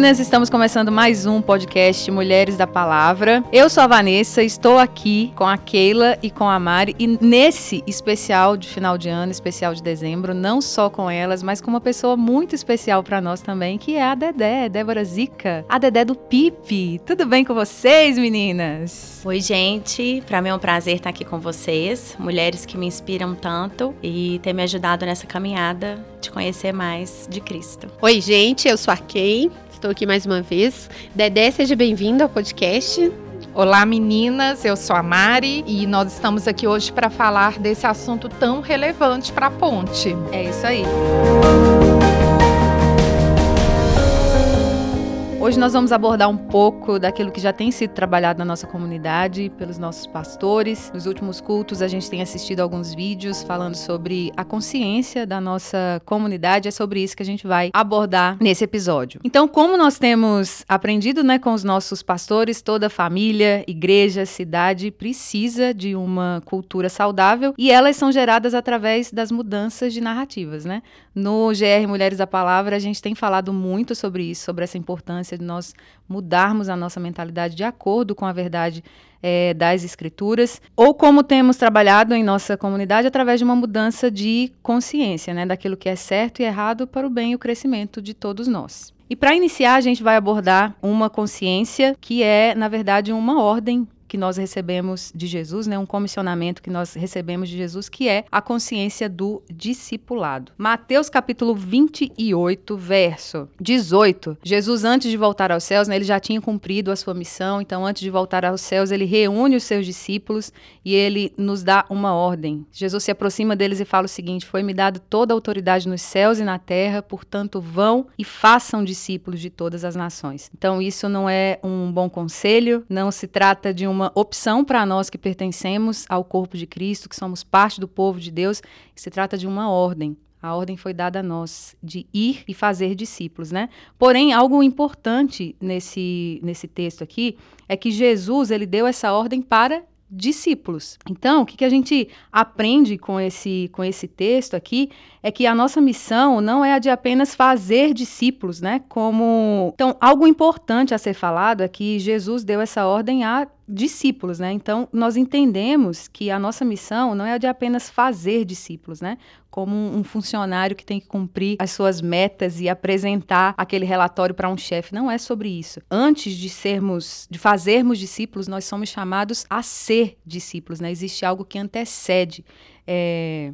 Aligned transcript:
meninas, 0.00 0.18
estamos 0.18 0.48
começando 0.48 0.90
mais 0.90 1.26
um 1.26 1.42
podcast 1.42 2.10
Mulheres 2.10 2.56
da 2.56 2.66
Palavra. 2.66 3.44
Eu 3.52 3.68
sou 3.68 3.82
a 3.82 3.86
Vanessa, 3.86 4.42
estou 4.42 4.78
aqui 4.78 5.30
com 5.36 5.44
a 5.44 5.58
Keila 5.58 6.16
e 6.22 6.30
com 6.30 6.48
a 6.48 6.58
Mari 6.58 6.96
e 6.98 7.06
nesse 7.06 7.84
especial 7.86 8.56
de 8.56 8.66
final 8.66 8.96
de 8.96 9.10
ano, 9.10 9.30
especial 9.30 9.74
de 9.74 9.82
dezembro, 9.82 10.32
não 10.32 10.62
só 10.62 10.88
com 10.88 11.10
elas, 11.10 11.42
mas 11.42 11.60
com 11.60 11.70
uma 11.70 11.82
pessoa 11.82 12.16
muito 12.16 12.54
especial 12.54 13.02
para 13.02 13.20
nós 13.20 13.42
também, 13.42 13.76
que 13.76 13.94
é 13.94 14.02
a 14.02 14.14
Dedé, 14.14 14.70
Débora 14.70 15.04
Zica, 15.04 15.66
a 15.68 15.76
Dedé 15.76 16.02
do 16.02 16.14
Pipe. 16.14 16.98
Tudo 17.04 17.26
bem 17.26 17.44
com 17.44 17.52
vocês, 17.52 18.16
meninas? 18.16 19.20
Oi, 19.22 19.38
gente. 19.38 20.22
Para 20.26 20.40
mim 20.40 20.48
é 20.48 20.54
um 20.54 20.58
prazer 20.58 20.94
estar 20.96 21.10
aqui 21.10 21.26
com 21.26 21.38
vocês, 21.38 22.16
mulheres 22.18 22.64
que 22.64 22.78
me 22.78 22.86
inspiram 22.86 23.34
tanto 23.34 23.94
e 24.02 24.40
ter 24.42 24.54
me 24.54 24.62
ajudado 24.62 25.04
nessa 25.04 25.26
caminhada 25.26 26.02
de 26.22 26.30
conhecer 26.30 26.72
mais 26.72 27.26
de 27.30 27.40
Cristo. 27.40 27.86
Oi, 28.00 28.18
gente, 28.20 28.66
eu 28.66 28.78
sou 28.78 28.92
a 28.92 28.96
Kay, 28.96 29.50
estou 29.80 29.90
aqui 29.90 30.06
mais 30.06 30.26
uma 30.26 30.42
vez. 30.42 30.90
Dedé, 31.14 31.50
seja 31.50 31.74
bem-vindo 31.74 32.22
ao 32.22 32.28
podcast. 32.28 33.10
Olá 33.54 33.84
meninas, 33.86 34.64
eu 34.64 34.76
sou 34.76 34.94
a 34.94 35.02
Mari 35.02 35.64
e 35.66 35.86
nós 35.86 36.12
estamos 36.12 36.46
aqui 36.46 36.66
hoje 36.66 36.92
para 36.92 37.08
falar 37.08 37.58
desse 37.58 37.86
assunto 37.86 38.28
tão 38.28 38.60
relevante 38.60 39.32
para 39.32 39.46
a 39.46 39.50
ponte. 39.50 40.14
É 40.32 40.44
isso 40.44 40.66
aí. 40.66 40.84
Hoje 45.40 45.58
nós 45.58 45.72
vamos 45.72 45.90
abordar 45.90 46.28
um 46.28 46.36
pouco 46.36 46.98
daquilo 46.98 47.32
que 47.32 47.40
já 47.40 47.50
tem 47.50 47.70
sido 47.70 47.92
trabalhado 47.92 48.38
na 48.38 48.44
nossa 48.44 48.66
comunidade 48.66 49.50
pelos 49.56 49.78
nossos 49.78 50.06
pastores. 50.06 50.92
Nos 50.92 51.06
últimos 51.06 51.40
cultos 51.40 51.80
a 51.80 51.88
gente 51.88 52.10
tem 52.10 52.20
assistido 52.20 52.60
alguns 52.60 52.92
vídeos 52.94 53.42
falando 53.42 53.74
sobre 53.74 54.30
a 54.36 54.44
consciência 54.44 55.26
da 55.26 55.40
nossa 55.40 56.02
comunidade. 56.04 56.68
É 56.68 56.70
sobre 56.70 57.02
isso 57.02 57.16
que 57.16 57.22
a 57.22 57.26
gente 57.26 57.46
vai 57.46 57.70
abordar 57.72 58.36
nesse 58.38 58.64
episódio. 58.64 59.18
Então, 59.24 59.48
como 59.48 59.78
nós 59.78 59.98
temos 59.98 60.62
aprendido, 60.68 61.24
né, 61.24 61.38
com 61.38 61.54
os 61.54 61.64
nossos 61.64 62.02
pastores, 62.02 62.60
toda 62.60 62.90
família, 62.90 63.64
igreja, 63.66 64.26
cidade 64.26 64.90
precisa 64.90 65.72
de 65.72 65.96
uma 65.96 66.42
cultura 66.44 66.90
saudável 66.90 67.54
e 67.56 67.70
elas 67.70 67.96
são 67.96 68.12
geradas 68.12 68.52
através 68.52 69.10
das 69.10 69.32
mudanças 69.32 69.94
de 69.94 70.02
narrativas, 70.02 70.66
né? 70.66 70.82
No 71.14 71.48
GR 71.48 71.88
Mulheres 71.88 72.18
da 72.18 72.26
Palavra 72.26 72.76
a 72.76 72.78
gente 72.78 73.00
tem 73.00 73.14
falado 73.14 73.54
muito 73.54 73.94
sobre 73.94 74.24
isso, 74.24 74.44
sobre 74.44 74.64
essa 74.64 74.76
importância 74.76 75.29
importância 75.30 75.38
de 75.38 75.44
nós 75.44 75.74
mudarmos 76.08 76.68
a 76.68 76.76
nossa 76.76 76.98
mentalidade 76.98 77.54
de 77.54 77.64
acordo 77.64 78.14
com 78.14 78.26
a 78.26 78.32
verdade 78.32 78.82
é, 79.22 79.54
das 79.54 79.84
escrituras, 79.84 80.60
ou 80.74 80.94
como 80.94 81.22
temos 81.22 81.56
trabalhado 81.56 82.14
em 82.14 82.24
nossa 82.24 82.56
comunidade 82.56 83.06
através 83.06 83.38
de 83.38 83.44
uma 83.44 83.54
mudança 83.54 84.10
de 84.10 84.50
consciência, 84.62 85.34
né, 85.34 85.46
daquilo 85.46 85.76
que 85.76 85.88
é 85.88 85.96
certo 85.96 86.40
e 86.40 86.44
errado 86.44 86.86
para 86.86 87.06
o 87.06 87.10
bem 87.10 87.32
e 87.32 87.34
o 87.34 87.38
crescimento 87.38 88.00
de 88.00 88.14
todos 88.14 88.48
nós. 88.48 88.92
E 89.08 89.16
para 89.16 89.34
iniciar, 89.34 89.74
a 89.74 89.80
gente 89.80 90.02
vai 90.02 90.16
abordar 90.16 90.74
uma 90.80 91.10
consciência 91.10 91.96
que 92.00 92.22
é, 92.22 92.54
na 92.54 92.68
verdade, 92.68 93.12
uma 93.12 93.42
ordem 93.42 93.86
que 94.10 94.18
nós 94.18 94.36
recebemos 94.36 95.12
de 95.14 95.28
Jesus, 95.28 95.68
né, 95.68 95.78
um 95.78 95.86
comissionamento 95.86 96.60
que 96.60 96.68
nós 96.68 96.94
recebemos 96.94 97.48
de 97.48 97.56
Jesus, 97.56 97.88
que 97.88 98.08
é 98.08 98.24
a 98.32 98.42
consciência 98.42 99.08
do 99.08 99.40
discipulado. 99.48 100.50
Mateus 100.58 101.08
capítulo 101.08 101.54
28, 101.54 102.76
verso 102.76 103.48
18. 103.60 104.36
Jesus 104.42 104.84
antes 104.84 105.08
de 105.08 105.16
voltar 105.16 105.52
aos 105.52 105.62
céus, 105.62 105.86
né, 105.86 105.94
ele 105.94 106.04
já 106.04 106.18
tinha 106.18 106.40
cumprido 106.40 106.90
a 106.90 106.96
sua 106.96 107.14
missão, 107.14 107.60
então 107.60 107.86
antes 107.86 108.02
de 108.02 108.10
voltar 108.10 108.44
aos 108.44 108.60
céus, 108.60 108.90
ele 108.90 109.04
reúne 109.04 109.54
os 109.54 109.62
seus 109.62 109.86
discípulos 109.86 110.52
e 110.84 110.92
ele 110.92 111.32
nos 111.36 111.62
dá 111.62 111.86
uma 111.88 112.12
ordem. 112.12 112.66
Jesus 112.72 113.04
se 113.04 113.12
aproxima 113.12 113.54
deles 113.54 113.78
e 113.78 113.84
fala 113.84 114.06
o 114.06 114.08
seguinte: 114.08 114.44
Foi-me 114.44 114.74
dado 114.74 114.98
toda 114.98 115.32
a 115.32 115.36
autoridade 115.36 115.88
nos 115.88 116.02
céus 116.02 116.40
e 116.40 116.44
na 116.44 116.58
terra, 116.58 117.00
portanto, 117.00 117.60
vão 117.60 118.08
e 118.18 118.24
façam 118.24 118.82
discípulos 118.82 119.38
de 119.38 119.50
todas 119.50 119.84
as 119.84 119.94
nações. 119.94 120.50
Então, 120.52 120.82
isso 120.82 121.08
não 121.08 121.30
é 121.30 121.60
um 121.62 121.92
bom 121.92 122.10
conselho, 122.10 122.84
não 122.88 123.12
se 123.12 123.28
trata 123.28 123.72
de 123.72 123.86
uma 123.86 123.99
uma 124.00 124.12
opção 124.14 124.64
para 124.64 124.86
nós 124.86 125.10
que 125.10 125.18
pertencemos 125.18 126.06
ao 126.08 126.24
corpo 126.24 126.56
de 126.56 126.66
Cristo, 126.66 127.08
que 127.08 127.16
somos 127.16 127.44
parte 127.44 127.78
do 127.78 127.86
povo 127.86 128.18
de 128.18 128.30
Deus, 128.30 128.62
se 128.94 129.10
trata 129.10 129.36
de 129.36 129.46
uma 129.46 129.70
ordem. 129.70 130.16
A 130.42 130.54
ordem 130.54 130.74
foi 130.74 130.94
dada 130.94 131.20
a 131.20 131.22
nós 131.22 131.76
de 131.82 132.06
ir 132.14 132.42
e 132.48 132.54
fazer 132.54 132.94
discípulos, 132.94 133.52
né? 133.52 133.68
Porém, 133.98 134.32
algo 134.32 134.62
importante 134.62 135.54
nesse, 135.60 136.40
nesse 136.42 136.66
texto 136.66 137.04
aqui 137.04 137.36
é 137.68 137.76
que 137.76 137.90
Jesus 137.90 138.50
ele 138.50 138.64
deu 138.64 138.86
essa 138.86 139.12
ordem 139.12 139.42
para 139.42 139.82
discípulos. 140.10 140.98
Então, 141.08 141.42
o 141.42 141.46
que, 141.46 141.56
que 141.56 141.64
a 141.64 141.68
gente 141.68 142.08
aprende 142.32 142.98
com 142.98 143.20
esse, 143.20 143.70
com 143.72 143.84
esse 143.84 144.08
texto 144.08 144.54
aqui 144.54 144.90
é 145.22 145.30
que 145.30 145.46
a 145.46 145.54
nossa 145.54 145.80
missão 145.80 146.40
não 146.40 146.64
é 146.64 146.72
a 146.72 146.78
de 146.78 146.90
apenas 146.90 147.34
fazer 147.34 147.94
discípulos, 147.94 148.60
né? 148.60 148.82
Como 148.88 149.70
então 149.74 149.96
algo 150.00 150.26
importante 150.26 150.92
a 150.92 150.98
ser 150.98 151.14
falado 151.14 151.62
é 151.62 151.68
que 151.68 151.98
Jesus 152.00 152.42
deu 152.42 152.60
essa 152.60 152.86
ordem 152.86 153.22
a 153.22 153.46
discípulos, 153.70 154.38
né? 154.38 154.52
Então 154.52 154.88
nós 154.92 155.16
entendemos 155.16 156.08
que 156.08 156.30
a 156.30 156.38
nossa 156.38 156.64
missão 156.64 157.14
não 157.14 157.24
é 157.24 157.34
a 157.34 157.38
de 157.38 157.46
apenas 157.46 157.88
fazer 157.88 158.44
discípulos, 158.44 159.00
né? 159.00 159.16
Como 159.50 159.74
um 159.74 160.04
funcionário 160.04 160.76
que 160.76 160.84
tem 160.84 161.00
que 161.00 161.06
cumprir 161.06 161.56
as 161.58 161.70
suas 161.70 162.00
metas 162.00 162.60
e 162.60 162.68
apresentar 162.68 163.54
aquele 163.56 163.84
relatório 163.84 164.34
para 164.34 164.48
um 164.48 164.56
chefe. 164.56 164.94
Não 164.94 165.10
é 165.10 165.18
sobre 165.18 165.48
isso. 165.48 165.80
Antes 165.90 166.34
de 166.34 166.48
sermos, 166.48 167.26
de 167.30 167.38
fazermos 167.38 167.98
discípulos, 167.98 168.46
nós 168.48 168.64
somos 168.64 168.88
chamados 168.88 169.46
a 169.48 169.62
ser 169.62 170.18
discípulos, 170.26 170.80
né? 170.80 170.90
Existe 170.90 171.24
algo 171.24 171.44
que 171.44 171.58
antecede. 171.58 172.44
É, 172.86 173.52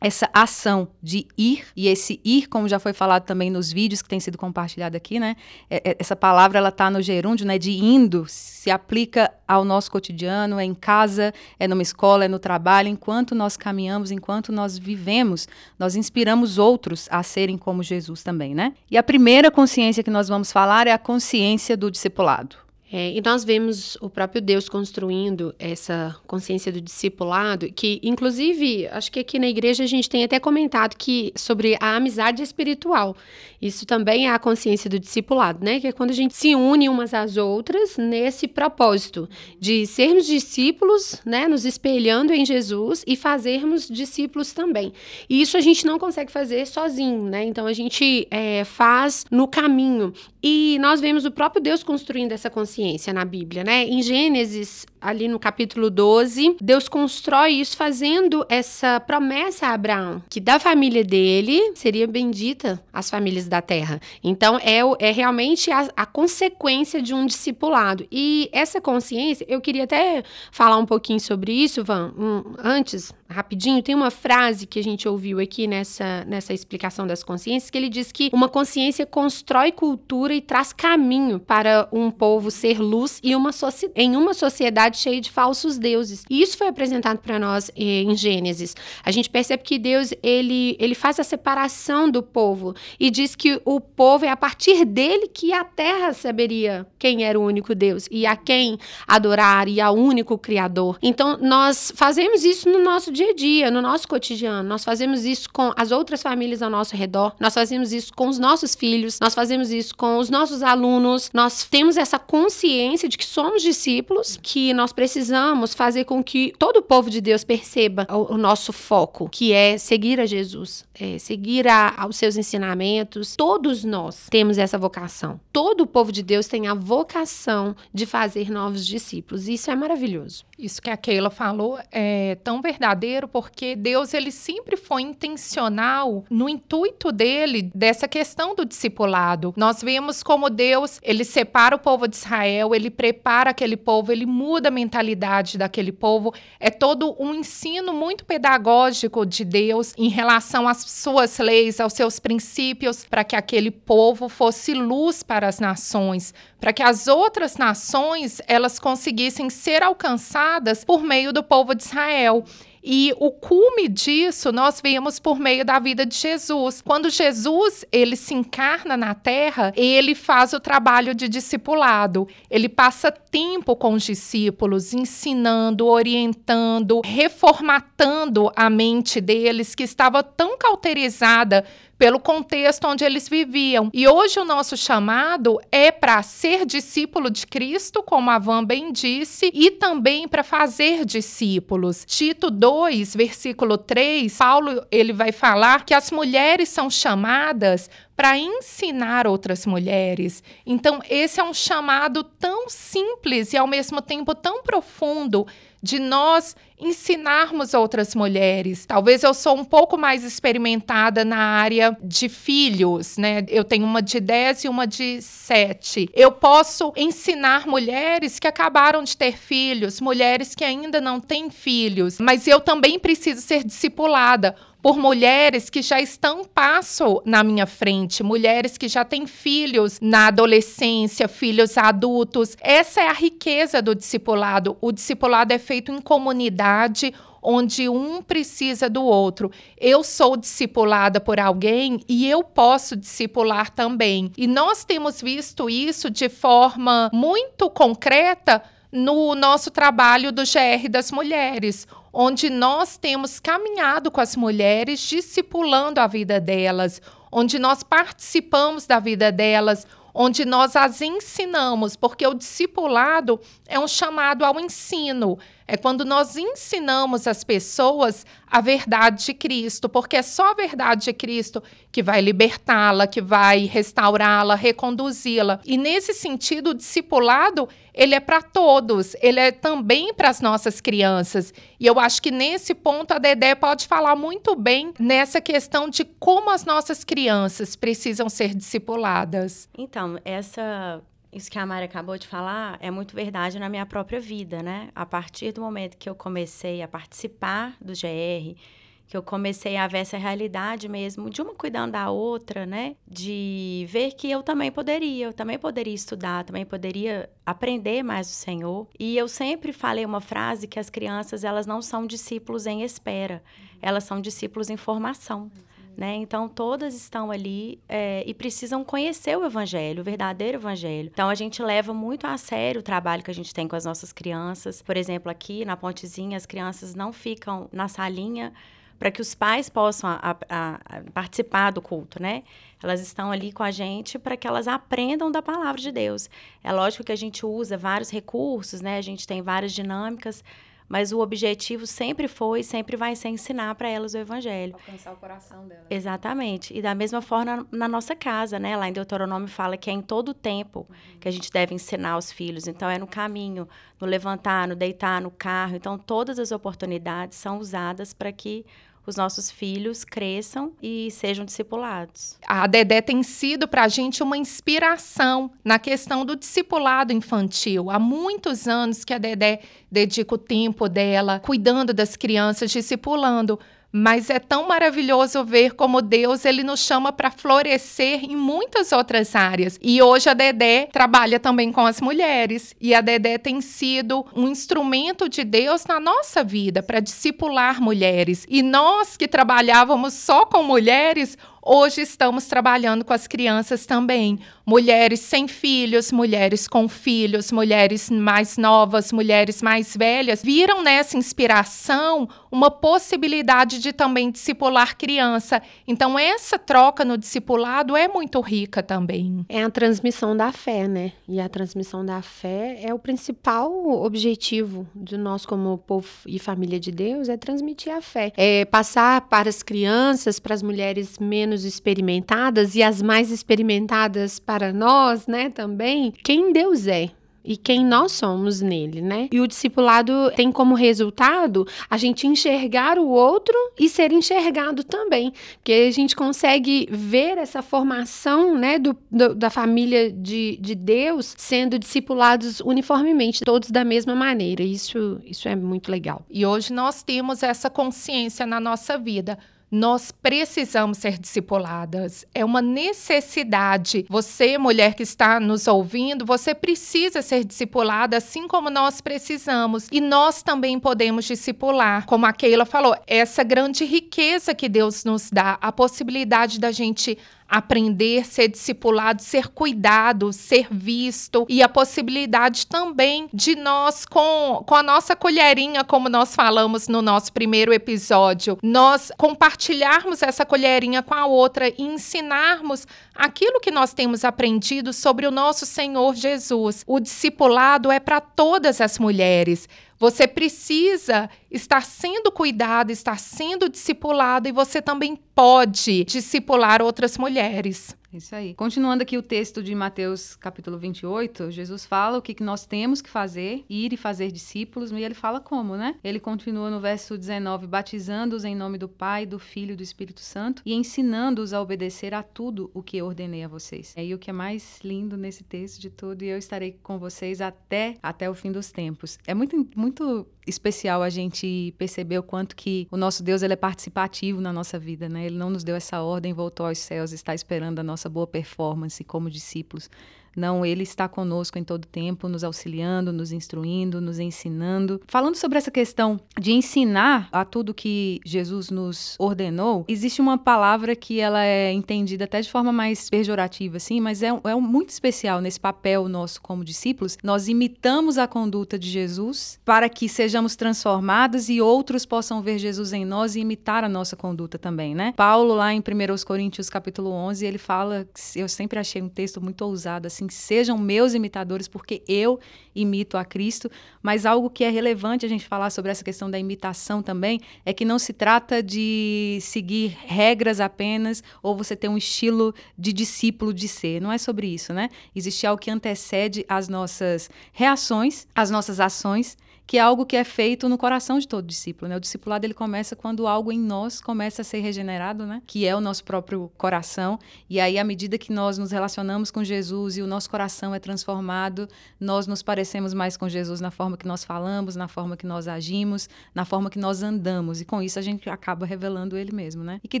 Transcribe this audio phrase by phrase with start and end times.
[0.00, 4.08] essa ação de ir, e esse ir, como já foi falado também nos vídeos que
[4.08, 5.36] tem sido compartilhado aqui, né?
[5.68, 7.58] É, é, essa palavra, ela tá no gerúndio, né?
[7.58, 12.38] De indo, se aplica ao nosso cotidiano, é em casa, é numa escola, é no
[12.38, 12.88] trabalho.
[12.88, 15.46] Enquanto nós caminhamos, enquanto nós vivemos,
[15.78, 18.72] nós inspiramos outros a serem como Jesus também, né?
[18.90, 22.69] E a primeira consciência que nós vamos falar é a consciência do discipulado.
[22.92, 29.12] É, e nós vemos o próprio Deus construindo essa consciência do discipulado, que inclusive, acho
[29.12, 33.16] que aqui na igreja a gente tem até comentado que sobre a amizade espiritual.
[33.62, 35.78] Isso também é a consciência do discipulado, né?
[35.78, 39.28] Que é quando a gente se une umas às outras nesse propósito
[39.60, 41.46] de sermos discípulos, né?
[41.46, 44.92] Nos espelhando em Jesus e fazermos discípulos também.
[45.28, 47.44] E isso a gente não consegue fazer sozinho, né?
[47.44, 50.12] Então a gente é, faz no caminho.
[50.42, 52.79] E nós vemos o próprio Deus construindo essa consciência
[53.12, 53.84] na Bíblia, né?
[53.84, 60.40] Em Gênesis, ali no capítulo 12, Deus constrói isso fazendo essa promessa a Abraão, que
[60.40, 64.00] da família dele seria bendita as famílias da terra.
[64.22, 68.06] Então, é, é realmente a, a consequência de um discipulado.
[68.10, 70.22] E essa consciência, eu queria até
[70.52, 75.08] falar um pouquinho sobre isso, Van, um, antes, rapidinho, tem uma frase que a gente
[75.08, 80.34] ouviu aqui nessa, nessa explicação das consciências, que ele diz que uma consciência constrói cultura
[80.34, 83.50] e traz caminho para um povo ser luz e uma
[83.94, 86.24] em uma sociedade cheia de falsos deuses.
[86.28, 88.74] E isso foi apresentado para nós eh, em Gênesis.
[89.04, 93.60] A gente percebe que Deus ele, ele faz a separação do povo e diz que
[93.64, 98.06] o povo é a partir dele que a terra saberia quem era o único Deus
[98.10, 100.98] e a quem adorar e ao único Criador.
[101.02, 104.68] Então nós fazemos isso no nosso dia a dia, no nosso cotidiano.
[104.68, 108.38] Nós fazemos isso com as outras famílias ao nosso redor, nós fazemos isso com os
[108.38, 111.30] nossos filhos, nós fazemos isso com os nossos alunos.
[111.32, 116.78] Nós temos essa consciência de que somos discípulos, que nós precisamos fazer com que todo
[116.78, 121.18] o povo de Deus perceba o, o nosso foco, que é seguir a Jesus, é
[121.18, 123.36] seguir a, aos seus ensinamentos.
[123.36, 125.38] Todos nós temos essa vocação.
[125.52, 129.48] Todo o povo de Deus tem a vocação de fazer novos discípulos.
[129.48, 130.46] Isso é maravilhoso.
[130.60, 136.48] Isso que a Keila falou é tão verdadeiro porque Deus ele sempre foi intencional no
[136.48, 139.54] intuito dele dessa questão do discipulado.
[139.56, 144.26] Nós vemos como Deus ele separa o povo de Israel, ele prepara aquele povo, ele
[144.26, 146.34] muda a mentalidade daquele povo.
[146.58, 152.18] É todo um ensino muito pedagógico de Deus em relação às suas leis, aos seus
[152.18, 158.40] princípios, para que aquele povo fosse luz para as nações, para que as outras nações
[158.46, 162.44] elas conseguissem ser alcançadas por meio do povo de Israel.
[162.82, 166.80] E o cume disso nós vemos por meio da vida de Jesus.
[166.80, 172.26] Quando Jesus ele se encarna na terra, ele faz o trabalho de discipulado.
[172.50, 180.56] Ele passa tempo com os discípulos, ensinando, orientando, reformatando a mente deles que estava tão
[180.56, 181.66] cauterizada
[182.00, 183.90] pelo contexto onde eles viviam.
[183.92, 188.90] E hoje o nosso chamado é para ser discípulo de Cristo, como a Van bem
[188.90, 192.06] disse, e também para fazer discípulos.
[192.06, 199.26] Tito 2, versículo 3, Paulo ele vai falar que as mulheres são chamadas para ensinar
[199.26, 200.42] outras mulheres.
[200.64, 205.46] Então, esse é um chamado tão simples e ao mesmo tempo tão profundo
[205.82, 208.86] de nós ensinarmos outras mulheres.
[208.86, 213.44] Talvez eu sou um pouco mais experimentada na área de filhos, né?
[213.48, 216.08] Eu tenho uma de 10 e uma de 7.
[216.14, 222.18] Eu posso ensinar mulheres que acabaram de ter filhos, mulheres que ainda não têm filhos,
[222.18, 228.22] mas eu também preciso ser discipulada por mulheres que já estão passo na minha frente,
[228.22, 232.56] mulheres que já têm filhos na adolescência, filhos adultos.
[232.60, 234.76] Essa é a riqueza do discipulado.
[234.80, 239.52] O discipulado é feito em comunidade onde um precisa do outro.
[239.78, 244.32] Eu sou discipulada por alguém e eu posso discipular também.
[244.36, 251.12] E nós temos visto isso de forma muito concreta no nosso trabalho do GR das
[251.12, 257.00] Mulheres, onde nós temos caminhado com as mulheres, discipulando a vida delas,
[257.30, 263.88] onde nós participamos da vida delas, onde nós as ensinamos, porque o discipulado é um
[263.88, 265.38] chamado ao ensino.
[265.72, 271.04] É quando nós ensinamos as pessoas a verdade de Cristo, porque é só a verdade
[271.04, 271.62] de Cristo
[271.92, 275.60] que vai libertá-la, que vai restaurá-la, reconduzi-la.
[275.64, 280.80] E nesse sentido, o discipulado, ele é para todos, ele é também para as nossas
[280.80, 281.54] crianças.
[281.78, 286.04] E eu acho que nesse ponto a Dedé pode falar muito bem nessa questão de
[286.04, 289.68] como as nossas crianças precisam ser discipuladas.
[289.78, 291.00] Então, essa
[291.32, 294.90] isso que a Mari acabou de falar é muito verdade na minha própria vida, né?
[294.94, 298.58] A partir do momento que eu comecei a participar do GR,
[299.06, 302.94] que eu comecei a ver essa realidade mesmo, de uma cuidando da outra, né?
[303.06, 308.32] De ver que eu também poderia, eu também poderia estudar, também poderia aprender mais do
[308.32, 308.86] Senhor.
[308.98, 313.42] E eu sempre falei uma frase que as crianças, elas não são discípulos em espera,
[313.82, 315.50] elas são discípulos em formação.
[315.96, 316.14] Né?
[316.14, 321.10] Então, todas estão ali é, e precisam conhecer o Evangelho, o verdadeiro Evangelho.
[321.12, 323.84] Então, a gente leva muito a sério o trabalho que a gente tem com as
[323.84, 324.80] nossas crianças.
[324.80, 328.52] Por exemplo, aqui na Pontezinha, as crianças não ficam na salinha
[329.00, 332.42] para que os pais possam a, a, a participar do culto, né?
[332.82, 336.28] Elas estão ali com a gente para que elas aprendam da palavra de Deus.
[336.62, 338.98] É lógico que a gente usa vários recursos, né?
[338.98, 340.44] A gente tem várias dinâmicas
[340.90, 344.74] mas o objetivo sempre foi, sempre vai ser ensinar para elas o evangelho.
[344.74, 345.84] Alcançar o coração delas.
[345.88, 346.76] Exatamente.
[346.76, 348.76] E da mesma forma na nossa casa, né?
[348.76, 351.18] Lá em Deuteronômio fala que é em todo o tempo uhum.
[351.20, 352.66] que a gente deve ensinar os filhos.
[352.66, 353.68] Então é no caminho,
[354.00, 355.76] no levantar, no deitar, no carro.
[355.76, 358.66] Então todas as oportunidades são usadas para que
[359.06, 362.36] os nossos filhos cresçam e sejam discipulados.
[362.46, 367.90] A Dedé tem sido para a gente uma inspiração na questão do discipulado infantil.
[367.90, 373.58] Há muitos anos que a Dedé dedica o tempo dela cuidando das crianças, discipulando
[373.92, 379.34] mas é tão maravilhoso ver como Deus ele nos chama para florescer em muitas outras
[379.34, 379.78] áreas.
[379.82, 384.48] E hoje a Dedé trabalha também com as mulheres e a Dedé tem sido um
[384.48, 388.46] instrumento de Deus na nossa vida para discipular mulheres.
[388.48, 391.36] E nós que trabalhávamos só com mulheres,
[391.72, 394.40] hoje estamos trabalhando com as crianças também.
[394.66, 402.28] Mulheres sem filhos, mulheres com filhos, mulheres mais novas, mulheres mais velhas, viram nessa inspiração
[402.50, 405.62] uma possibilidade de também discipular criança.
[405.86, 409.46] Então, essa troca no discipulado é muito rica também.
[409.48, 411.12] É a transmissão da fé, né?
[411.28, 413.70] E a transmissão da fé é o principal
[414.02, 418.32] objetivo de nós, como povo e família de Deus, é transmitir a fé.
[418.36, 424.72] É passar para as crianças, para as mulheres menos experimentadas e as mais experimentadas para
[424.72, 427.10] nós, né, também, quem Deus é
[427.44, 429.28] e quem nós somos nele, né?
[429.32, 435.32] E o discipulado tem como resultado a gente enxergar o outro e ser enxergado também,
[435.54, 441.34] porque a gente consegue ver essa formação, né, do, do, da família de, de Deus
[441.36, 444.62] sendo discipulados uniformemente, todos da mesma maneira.
[444.62, 446.24] Isso, isso é muito legal.
[446.30, 449.38] E hoje nós temos essa consciência na nossa vida
[449.70, 452.26] nós precisamos ser discipuladas.
[452.34, 454.04] É uma necessidade.
[454.08, 459.86] Você, mulher que está nos ouvindo, você precisa ser discipulada assim como nós precisamos.
[459.92, 462.04] E nós também podemos discipular.
[462.06, 467.16] Como a Keila falou, essa grande riqueza que Deus nos dá, a possibilidade da gente
[467.50, 474.74] aprender, ser discipulado, ser cuidado, ser visto e a possibilidade também de nós, com, com
[474.74, 481.14] a nossa colherinha, como nós falamos no nosso primeiro episódio, nós compartilharmos essa colherinha com
[481.14, 486.84] a outra e ensinarmos aquilo que nós temos aprendido sobre o nosso Senhor Jesus.
[486.86, 489.68] O discipulado é para todas as mulheres.
[490.00, 497.94] Você precisa estar sendo cuidado, estar sendo discipulado e você também pode discipular outras mulheres.
[498.12, 498.54] Isso aí.
[498.54, 503.00] Continuando aqui o texto de Mateus capítulo 28, Jesus fala o que, que nós temos
[503.00, 505.94] que fazer, ir e fazer discípulos, e ele fala como, né?
[506.02, 510.20] Ele continua no verso 19, batizando-os em nome do Pai, do Filho e do Espírito
[510.20, 513.94] Santo e ensinando-os a obedecer a tudo o que eu ordenei a vocês.
[513.96, 516.98] É aí o que é mais lindo nesse texto de tudo, e eu estarei com
[516.98, 519.18] vocês até, até o fim dos tempos.
[519.24, 523.56] É muito, muito especial a gente perceber o quanto que o nosso Deus ele é
[523.56, 525.26] participativo na nossa vida, né?
[525.26, 529.04] Ele não nos deu essa ordem, voltou aos céus, está esperando a nossa boa performance
[529.04, 529.90] como discípulos.
[530.36, 535.00] Não, ele está conosco em todo tempo, nos auxiliando, nos instruindo, nos ensinando.
[535.06, 540.94] Falando sobre essa questão de ensinar a tudo que Jesus nos ordenou, existe uma palavra
[540.94, 545.40] que ela é entendida até de forma mais pejorativa, assim, mas é, é muito especial
[545.40, 547.16] nesse papel nosso como discípulos.
[547.22, 552.92] Nós imitamos a conduta de Jesus para que sejamos transformados e outros possam ver Jesus
[552.92, 555.12] em nós e imitar a nossa conduta também, né?
[555.16, 555.82] Paulo, lá em 1
[556.26, 558.06] Coríntios capítulo 11, ele fala,
[558.36, 562.38] eu sempre achei um texto muito ousado, assim, assim, sejam meus imitadores, porque eu
[562.74, 563.70] imito a Cristo.
[564.02, 567.72] Mas algo que é relevante a gente falar sobre essa questão da imitação também é
[567.72, 573.52] que não se trata de seguir regras apenas ou você ter um estilo de discípulo
[573.52, 574.00] de ser.
[574.00, 574.88] Não é sobre isso, né?
[575.14, 579.36] Existe algo que antecede as nossas reações, as nossas ações
[579.70, 581.88] que é algo que é feito no coração de todo discípulo.
[581.88, 581.96] Né?
[581.96, 585.40] O discipulado ele começa quando algo em nós começa a ser regenerado, né?
[585.46, 587.20] que é o nosso próprio coração.
[587.48, 590.80] E aí, à medida que nós nos relacionamos com Jesus e o nosso coração é
[590.80, 591.68] transformado,
[592.00, 595.46] nós nos parecemos mais com Jesus na forma que nós falamos, na forma que nós
[595.46, 597.60] agimos, na forma que nós andamos.
[597.60, 599.62] E com isso a gente acaba revelando Ele mesmo.
[599.62, 599.80] Né?
[599.84, 600.00] E que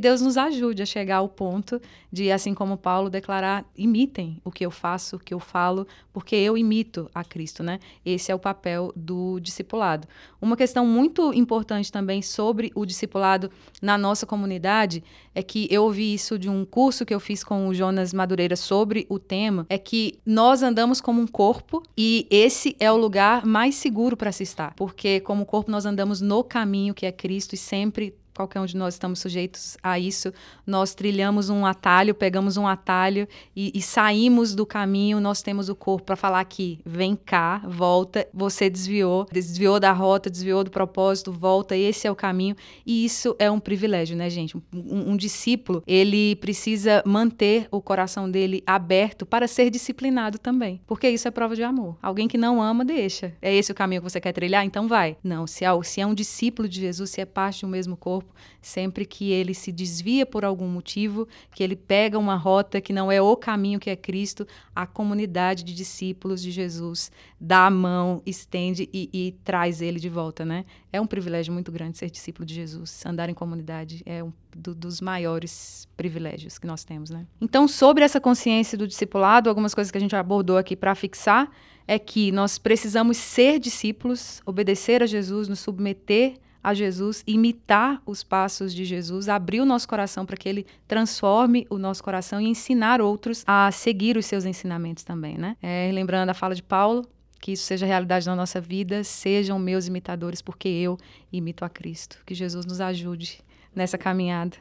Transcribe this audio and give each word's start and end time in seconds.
Deus 0.00 0.20
nos 0.20 0.36
ajude 0.36 0.82
a 0.82 0.86
chegar 0.86 1.18
ao 1.18 1.28
ponto 1.28 1.80
de, 2.12 2.32
assim 2.32 2.54
como 2.54 2.76
Paulo, 2.76 3.08
declarar: 3.08 3.64
imitem 3.76 4.40
o 4.44 4.50
que 4.50 4.66
eu 4.66 4.70
faço, 4.72 5.14
o 5.14 5.20
que 5.20 5.32
eu 5.32 5.38
falo, 5.38 5.86
porque 6.12 6.34
eu 6.34 6.58
imito 6.58 7.08
a 7.14 7.22
Cristo. 7.22 7.62
Né? 7.62 7.78
Esse 8.04 8.32
é 8.32 8.34
o 8.34 8.38
papel 8.40 8.92
do 8.96 9.38
discipulado 9.38 9.59
discipulado. 9.60 10.08
Uma 10.40 10.56
questão 10.56 10.86
muito 10.86 11.32
importante 11.34 11.92
também 11.92 12.22
sobre 12.22 12.72
o 12.74 12.84
discipulado 12.86 13.50
na 13.80 13.96
nossa 13.96 14.26
comunidade 14.26 15.04
é 15.34 15.42
que 15.42 15.68
eu 15.70 15.84
ouvi 15.84 16.14
isso 16.14 16.38
de 16.38 16.48
um 16.48 16.64
curso 16.64 17.04
que 17.04 17.14
eu 17.14 17.20
fiz 17.20 17.44
com 17.44 17.68
o 17.68 17.74
Jonas 17.74 18.12
Madureira 18.12 18.56
sobre 18.56 19.06
o 19.08 19.18
tema, 19.18 19.66
é 19.68 19.78
que 19.78 20.18
nós 20.24 20.62
andamos 20.62 21.00
como 21.00 21.20
um 21.20 21.26
corpo 21.26 21.82
e 21.96 22.26
esse 22.30 22.74
é 22.80 22.90
o 22.90 22.96
lugar 22.96 23.44
mais 23.44 23.74
seguro 23.74 24.16
para 24.16 24.32
se 24.32 24.42
estar, 24.42 24.74
porque 24.74 25.20
como 25.20 25.46
corpo 25.46 25.70
nós 25.70 25.86
andamos 25.86 26.20
no 26.20 26.42
caminho 26.42 26.94
que 26.94 27.06
é 27.06 27.12
Cristo 27.12 27.54
e 27.54 27.58
sempre 27.58 28.14
qualquer 28.40 28.60
um 28.60 28.66
de 28.66 28.76
nós 28.76 28.94
estamos 28.94 29.18
sujeitos 29.18 29.76
a 29.82 29.98
isso. 29.98 30.32
Nós 30.66 30.94
trilhamos 30.94 31.50
um 31.50 31.66
atalho, 31.66 32.14
pegamos 32.14 32.56
um 32.56 32.66
atalho 32.66 33.28
e, 33.54 33.70
e 33.74 33.82
saímos 33.82 34.54
do 34.54 34.64
caminho. 34.64 35.20
Nós 35.20 35.42
temos 35.42 35.68
o 35.68 35.74
corpo 35.74 36.04
para 36.04 36.16
falar 36.16 36.40
aqui: 36.40 36.80
vem 36.84 37.14
cá, 37.14 37.58
volta. 37.66 38.26
Você 38.32 38.70
desviou, 38.70 39.26
desviou 39.30 39.78
da 39.78 39.92
rota, 39.92 40.30
desviou 40.30 40.64
do 40.64 40.70
propósito, 40.70 41.32
volta. 41.32 41.76
Esse 41.76 42.06
é 42.06 42.10
o 42.10 42.16
caminho. 42.16 42.56
E 42.86 43.04
isso 43.04 43.36
é 43.38 43.50
um 43.50 43.60
privilégio, 43.60 44.16
né, 44.16 44.30
gente? 44.30 44.56
Um, 44.56 45.12
um 45.12 45.16
discípulo 45.16 45.82
ele 45.86 46.36
precisa 46.36 47.02
manter 47.04 47.68
o 47.70 47.80
coração 47.80 48.30
dele 48.30 48.62
aberto 48.66 49.26
para 49.26 49.46
ser 49.46 49.70
disciplinado 49.70 50.38
também, 50.38 50.80
porque 50.86 51.08
isso 51.08 51.28
é 51.28 51.30
prova 51.30 51.54
de 51.54 51.62
amor. 51.62 51.96
Alguém 52.02 52.28
que 52.28 52.38
não 52.38 52.62
ama 52.62 52.84
deixa. 52.84 53.34
É 53.42 53.54
esse 53.54 53.72
o 53.72 53.74
caminho 53.74 54.00
que 54.00 54.10
você 54.10 54.20
quer 54.20 54.32
trilhar, 54.32 54.64
então 54.64 54.88
vai. 54.88 55.16
Não, 55.22 55.46
se 55.46 55.64
é, 55.64 55.82
se 55.82 56.00
é 56.00 56.06
um 56.06 56.14
discípulo 56.14 56.68
de 56.68 56.80
Jesus, 56.80 57.10
se 57.10 57.20
é 57.20 57.24
parte 57.24 57.62
do 57.62 57.68
mesmo 57.68 57.96
corpo 57.96 58.29
sempre 58.60 59.04
que 59.04 59.30
ele 59.30 59.54
se 59.54 59.72
desvia 59.72 60.24
por 60.24 60.44
algum 60.44 60.68
motivo, 60.68 61.26
que 61.54 61.62
ele 61.62 61.76
pega 61.76 62.18
uma 62.18 62.36
rota 62.36 62.80
que 62.80 62.92
não 62.92 63.10
é 63.10 63.20
o 63.20 63.36
caminho 63.36 63.80
que 63.80 63.90
é 63.90 63.96
Cristo, 63.96 64.46
a 64.74 64.86
comunidade 64.86 65.64
de 65.64 65.74
discípulos 65.74 66.42
de 66.42 66.50
Jesus 66.50 67.10
dá 67.40 67.66
a 67.66 67.70
mão, 67.70 68.22
estende 68.26 68.88
e, 68.92 69.08
e 69.12 69.32
traz 69.44 69.80
ele 69.80 69.98
de 69.98 70.08
volta, 70.08 70.44
né? 70.44 70.64
É 70.92 71.00
um 71.00 71.06
privilégio 71.06 71.52
muito 71.52 71.70
grande 71.72 71.98
ser 71.98 72.10
discípulo 72.10 72.44
de 72.44 72.54
Jesus, 72.54 73.04
andar 73.06 73.28
em 73.28 73.34
comunidade 73.34 74.02
é 74.04 74.22
um 74.22 74.32
do, 74.56 74.74
dos 74.74 75.00
maiores 75.00 75.88
privilégios 75.96 76.58
que 76.58 76.66
nós 76.66 76.84
temos, 76.84 77.10
né? 77.10 77.26
Então, 77.40 77.68
sobre 77.68 78.04
essa 78.04 78.20
consciência 78.20 78.76
do 78.76 78.86
discipulado, 78.86 79.48
algumas 79.48 79.74
coisas 79.74 79.90
que 79.90 79.98
a 79.98 80.00
gente 80.00 80.16
abordou 80.16 80.56
aqui 80.56 80.76
para 80.76 80.94
fixar 80.94 81.50
é 81.86 81.98
que 81.98 82.30
nós 82.32 82.58
precisamos 82.58 83.16
ser 83.16 83.58
discípulos, 83.58 84.40
obedecer 84.46 85.02
a 85.02 85.06
Jesus, 85.06 85.48
nos 85.48 85.60
submeter 85.60 86.34
a 86.62 86.74
Jesus, 86.74 87.22
imitar 87.26 88.02
os 88.04 88.22
passos 88.22 88.74
de 88.74 88.84
Jesus, 88.84 89.28
abrir 89.28 89.60
o 89.60 89.64
nosso 89.64 89.88
coração 89.88 90.26
para 90.26 90.36
que 90.36 90.48
ele 90.48 90.66
transforme 90.86 91.66
o 91.70 91.78
nosso 91.78 92.02
coração 92.02 92.40
e 92.40 92.46
ensinar 92.46 93.00
outros 93.00 93.44
a 93.46 93.70
seguir 93.70 94.16
os 94.16 94.26
seus 94.26 94.44
ensinamentos 94.44 95.04
também, 95.04 95.38
né? 95.38 95.56
É, 95.62 95.90
lembrando 95.92 96.30
a 96.30 96.34
fala 96.34 96.54
de 96.54 96.62
Paulo, 96.62 97.06
que 97.40 97.52
isso 97.52 97.64
seja 97.64 97.86
realidade 97.86 98.26
na 98.26 98.36
nossa 98.36 98.60
vida, 98.60 99.02
sejam 99.02 99.58
meus 99.58 99.86
imitadores, 99.86 100.42
porque 100.42 100.68
eu 100.68 100.98
imito 101.32 101.64
a 101.64 101.68
Cristo. 101.68 102.18
Que 102.26 102.34
Jesus 102.34 102.66
nos 102.66 102.80
ajude 102.80 103.40
nessa 103.74 103.96
caminhada. 103.96 104.56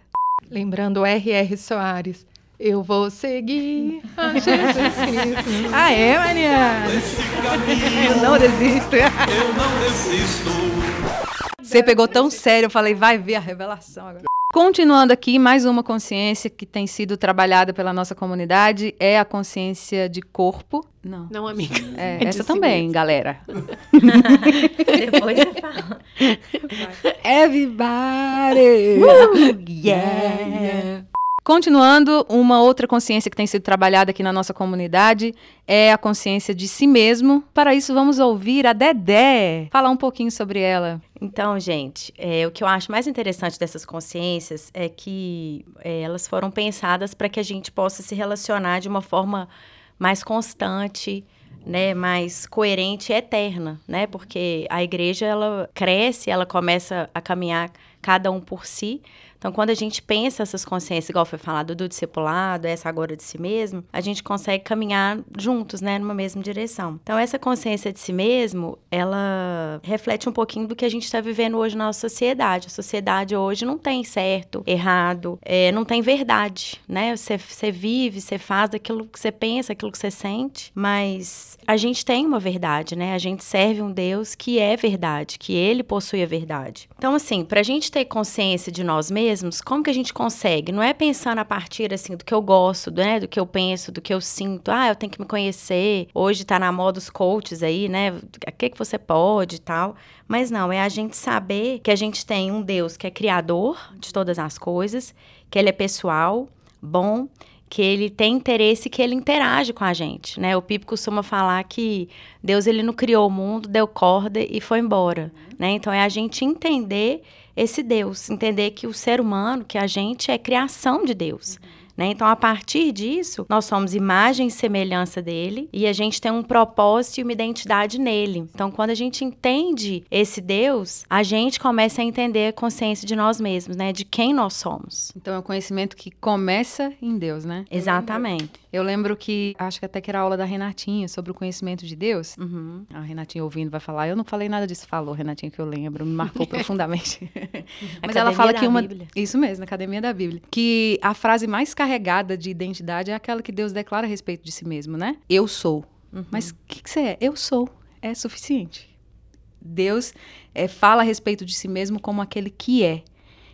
Lembrando 0.50 1.06
R.R. 1.06 1.58
Soares, 1.58 2.26
eu 2.58 2.82
vou 2.82 3.10
seguir 3.10 4.02
a 4.16 4.34
Jesus 4.34 4.96
Cristo. 4.96 5.72
ah, 5.74 5.92
é, 5.92 6.18
Mariana? 6.18 6.88
Eu 8.06 8.18
não 8.22 8.38
desisto. 8.38 8.96
Eu 8.96 9.54
não 9.54 9.80
desisto. 9.80 11.49
Você 11.70 11.84
pegou 11.84 12.08
tão 12.08 12.32
sério, 12.32 12.66
eu 12.66 12.70
falei, 12.72 12.96
vai 12.96 13.20
ver 13.20 13.36
a 13.36 13.40
revelação 13.40 14.08
agora. 14.08 14.24
Continuando 14.52 15.14
aqui, 15.14 15.38
mais 15.38 15.66
uma 15.66 15.84
consciência 15.84 16.50
que 16.50 16.66
tem 16.66 16.88
sido 16.88 17.16
trabalhada 17.16 17.72
pela 17.72 17.94
nossa 17.94 18.16
comunidade 18.16 18.96
é 19.00 19.20
a 19.20 19.24
consciência 19.24 20.10
de 20.10 20.24
corpo. 20.24 20.84
Não. 21.04 21.28
Não, 21.30 21.48
amiga. 21.48 21.76
É, 21.96 22.24
É 22.24 22.28
essa 22.28 22.44
também, 22.44 22.80
mesmo. 22.82 22.94
galera. 22.94 23.38
Depois 25.12 25.38
você 25.38 25.62
fala. 25.62 26.00
Everybody! 27.24 29.00
yeah! 29.86 31.06
Continuando, 31.50 32.28
uma 32.30 32.62
outra 32.62 32.88
consciência 32.88 33.28
que 33.28 33.36
tem 33.36 33.48
sido 33.48 33.64
trabalhada 33.64 34.12
aqui 34.12 34.22
na 34.22 34.32
nossa 34.32 34.54
comunidade 34.54 35.34
é 35.66 35.92
a 35.92 35.98
consciência 35.98 36.54
de 36.54 36.68
si 36.68 36.86
mesmo. 36.86 37.44
Para 37.56 37.74
isso, 37.74 37.92
vamos 37.92 38.20
ouvir 38.20 38.68
a 38.68 38.72
Dedé 38.72 39.68
falar 39.72 39.90
um 39.90 39.98
pouquinho 39.98 40.30
sobre 40.30 40.60
ela. 40.60 41.02
Então, 41.20 41.60
gente, 41.60 42.14
é, 42.20 42.46
o 42.46 42.52
que 42.52 42.64
eu 42.64 42.68
acho 42.68 42.92
mais 42.92 43.08
interessante 43.08 43.58
dessas 43.58 43.84
consciências 43.84 44.70
é 44.76 44.88
que 44.88 45.66
é, 45.84 46.02
elas 46.02 46.28
foram 46.28 46.52
pensadas 46.52 47.16
para 47.16 47.28
que 47.28 47.40
a 47.40 47.44
gente 47.44 47.72
possa 47.72 48.04
se 48.04 48.14
relacionar 48.14 48.80
de 48.80 48.88
uma 48.88 49.02
forma 49.02 49.50
mais 49.98 50.24
constante, 50.24 51.26
né, 51.66 51.96
mais 51.96 52.46
coerente 52.46 53.12
e 53.12 53.16
eterna, 53.16 53.82
né? 53.88 54.06
Porque 54.06 54.68
a 54.70 54.84
igreja 54.84 55.26
ela 55.26 55.68
cresce, 55.74 56.30
ela 56.30 56.46
começa 56.46 57.10
a 57.12 57.20
caminhar 57.20 57.72
cada 58.02 58.32
um 58.32 58.40
por 58.40 58.68
si. 58.68 59.02
Então, 59.40 59.54
quando 59.54 59.70
a 59.70 59.74
gente 59.74 60.02
pensa 60.02 60.44
essas 60.44 60.66
consciências, 60.66 61.10
igual 61.10 61.26
foi 61.26 61.40
falado 61.40 61.74
do 61.74 61.88
discipulado, 61.88 62.68
essa 62.68 62.90
agora 62.90 63.16
de 63.16 63.24
si 63.24 63.40
mesmo, 63.40 63.84
a 63.92 64.02
gente 64.02 64.22
consegue 64.22 64.66
caminhar 64.66 65.18
juntos, 65.38 65.80
né, 65.80 65.98
numa 65.98 66.14
mesma 66.14 66.44
direção. 66.44 67.00
Então, 67.02 67.18
essa 67.18 67.40
consciência 67.40 67.92
de 67.92 68.00
si 68.00 68.12
mesmo, 68.12 68.78
ela 68.92 69.80
reflete 69.82 70.28
um 70.28 70.34
pouquinho 70.34 70.68
do 70.68 70.76
que 70.76 70.84
a 70.84 70.90
gente 70.90 71.06
está 71.06 71.22
vivendo 71.22 71.58
hoje 71.58 71.78
na 71.78 71.86
nossa 71.86 72.02
sociedade. 72.02 72.68
A 72.68 72.70
sociedade 72.70 73.34
hoje 73.34 73.64
não 73.64 73.78
tem 73.78 74.04
certo, 74.04 74.62
errado, 74.68 75.40
é, 75.42 75.72
não 75.72 75.86
tem 75.86 76.02
verdade, 76.02 76.82
né? 76.88 77.16
Você, 77.16 77.38
vive, 77.72 78.20
você 78.20 78.38
faz 78.38 78.74
aquilo 78.74 79.08
que 79.08 79.18
você 79.18 79.32
pensa, 79.32 79.72
aquilo 79.72 79.92
que 79.92 79.98
você 79.98 80.12
sente, 80.12 80.70
mas 80.76 81.58
a 81.66 81.78
gente 81.78 82.04
tem 82.04 82.26
uma 82.26 82.40
verdade, 82.40 82.94
né? 82.98 83.14
A 83.14 83.18
gente 83.18 83.44
serve 83.44 83.82
um 83.82 83.92
Deus 83.92 84.36
que 84.36 84.60
é 84.60 84.76
verdade, 84.76 85.40
que 85.40 85.54
ele 85.54 85.82
possui 85.82 86.22
a 86.22 86.26
verdade. 86.26 86.90
Então, 86.98 87.16
assim, 87.16 87.46
pra 87.46 87.64
gente 87.64 87.90
ter 87.90 88.04
consciência 88.04 88.70
de 88.70 88.84
nós 88.84 89.10
mesmos, 89.10 89.29
como 89.66 89.84
que 89.84 89.90
a 89.90 89.94
gente 89.94 90.14
consegue? 90.14 90.72
Não 90.72 90.82
é 90.82 90.94
pensando 90.94 91.40
a 91.40 91.46
partir, 91.46 91.94
assim, 91.94 92.16
do 92.16 92.24
que 92.24 92.34
eu 92.34 92.42
gosto, 92.42 92.92
né? 92.92 93.20
Do 93.20 93.28
que 93.28 93.40
eu 93.40 93.46
penso, 93.46 93.92
do 93.92 94.02
que 94.02 94.14
eu 94.14 94.22
sinto. 94.22 94.70
Ah, 94.70 94.88
eu 94.88 94.96
tenho 94.96 95.12
que 95.12 95.20
me 95.20 95.28
conhecer. 95.28 96.08
Hoje 96.14 96.46
tá 96.46 96.60
na 96.60 96.72
moda 96.72 97.00
os 97.00 97.10
coaches 97.10 97.64
aí, 97.64 97.90
né? 97.90 98.12
O 98.12 98.52
que 98.58 98.70
que 98.70 98.78
você 98.78 98.98
pode 98.98 99.58
e 99.58 99.60
tal. 99.60 99.96
Mas 100.28 100.52
não, 100.52 100.72
é 100.72 100.82
a 100.82 100.90
gente 100.90 101.18
saber 101.18 101.80
que 101.80 101.92
a 101.92 101.96
gente 101.96 102.26
tem 102.26 102.52
um 102.52 102.62
Deus 102.62 102.96
que 102.98 103.08
é 103.08 103.12
criador 103.12 103.78
de 104.00 104.14
todas 104.14 104.38
as 104.38 104.58
coisas, 104.58 105.14
que 105.50 105.58
ele 105.58 105.70
é 105.70 105.74
pessoal, 105.74 106.48
bom, 106.82 107.28
que 107.70 107.82
ele 107.82 108.10
tem 108.10 108.34
interesse, 108.34 108.90
que 108.90 109.02
ele 109.02 109.14
interage 109.14 109.72
com 109.72 109.84
a 109.84 109.94
gente, 109.94 110.40
né? 110.40 110.58
O 110.58 110.62
Pipo 110.62 110.88
costuma 110.88 111.22
falar 111.22 111.64
que 111.66 112.10
Deus 112.44 112.66
ele 112.66 112.82
não 112.82 112.94
criou 112.94 113.28
o 113.28 113.32
mundo, 113.32 113.70
deu 113.70 113.88
corda 113.88 114.40
e 114.40 114.60
foi 114.60 114.80
embora, 114.80 115.32
né? 115.58 115.70
Então 115.70 115.94
é 115.94 116.02
a 116.02 116.10
gente 116.10 116.44
entender 116.44 117.22
esse 117.56 117.84
Deus, 117.84 118.30
entender 118.30 118.72
que 118.72 118.88
o 118.88 118.94
ser 118.94 119.20
humano, 119.20 119.66
que 119.66 119.78
a 119.78 119.88
gente 119.88 120.32
é 120.32 120.38
criação 120.38 121.04
de 121.04 121.14
Deus. 121.14 121.60
Né? 122.00 122.12
Então, 122.12 122.26
a 122.26 122.36
partir 122.36 122.94
disso, 122.94 123.46
nós 123.50 123.66
somos 123.66 123.94
imagem 123.94 124.48
e 124.48 124.52
semelhança 124.52 125.22
dele 125.22 125.68
e 125.74 125.86
a 125.86 125.92
gente 125.92 126.22
tem 126.22 126.32
um 126.32 126.42
propósito 126.42 127.18
e 127.18 127.24
uma 127.24 127.34
identidade 127.34 128.00
nele. 128.00 128.48
Então, 128.56 128.72
quando 128.72 128.92
a 128.92 128.96
gente 128.96 129.26
entende 129.26 130.06
esse 130.10 130.40
Deus, 130.40 131.04
a 131.10 131.24
gente 131.24 131.60
começa 131.60 132.02
a 132.02 132.06
entender 132.06 132.48
a 132.48 132.54
consciência 132.54 133.06
de 133.06 133.18
nós 133.18 133.42
mesmos, 133.42 133.76
né? 133.76 133.92
De 133.92 134.06
quem 134.06 134.34
nós 134.34 134.54
somos. 134.54 135.12
Então, 135.14 135.34
é 135.34 135.40
um 135.40 135.42
conhecimento 135.42 135.98
que 135.98 136.10
começa 136.10 136.94
em 137.02 137.18
Deus, 137.18 137.44
né? 137.44 137.66
Exatamente. 137.70 138.50
Eu 138.72 138.84
lembro 138.84 139.18
que, 139.18 139.54
acho 139.60 139.80
que 139.80 139.86
até 139.86 140.00
que 140.00 140.10
era 140.10 140.20
a 140.20 140.22
aula 140.22 140.38
da 140.38 140.46
Renatinha 140.46 141.08
sobre 141.10 141.32
o 141.32 141.34
conhecimento 141.34 141.86
de 141.86 141.98
Deus. 141.98 142.38
Uhum. 142.38 142.86
A 142.94 143.02
Renatinha 143.02 143.44
ouvindo 143.44 143.70
vai 143.70 143.80
falar, 143.82 144.08
eu 144.08 144.16
não 144.16 144.24
falei 144.24 144.48
nada 144.48 144.66
disso, 144.66 144.88
falou, 144.88 145.14
Renatinha, 145.14 145.52
que 145.52 145.60
eu 145.60 145.66
lembro, 145.66 146.06
me 146.06 146.14
marcou 146.14 146.46
profundamente. 146.48 147.30
Mas 148.02 148.16
ela 148.16 148.30
Academia 148.30 148.34
fala 148.34 148.54
da 148.54 148.60
que 148.60 148.68
uma. 148.68 148.82
Bíblia. 148.82 149.08
Isso 149.14 149.38
mesmo, 149.38 149.60
na 149.60 149.66
Academia 149.66 150.00
da 150.00 150.14
Bíblia. 150.14 150.42
Que 150.50 150.98
a 151.02 151.14
frase 151.14 151.46
mais 151.46 151.74
carregada 151.74 151.89
de 152.38 152.50
identidade 152.50 153.12
é 153.12 153.16
aquela 153.16 153.42
que 153.42 153.52
Deus 153.52 153.72
declara 153.72 154.06
a 154.06 154.10
respeito 154.10 154.44
de 154.44 154.52
si 154.52 154.68
mesmo, 154.68 154.98
né? 154.98 155.18
Eu 155.30 155.48
sou. 155.48 155.86
Mas 156.32 156.52
o 156.52 156.56
que, 156.68 156.82
que 156.82 156.90
você 156.90 157.00
é? 157.00 157.18
Eu 157.22 157.36
sou. 157.36 157.70
É 158.02 158.14
suficiente. 158.14 158.90
Deus 159.62 160.14
eh, 160.56 160.68
fala 160.68 161.02
a 161.02 161.06
respeito 161.06 161.46
de 161.46 161.54
si 161.54 161.68
mesmo 161.68 162.00
como 162.00 162.22
aquele 162.22 162.50
que 162.50 162.84
é. 162.84 163.04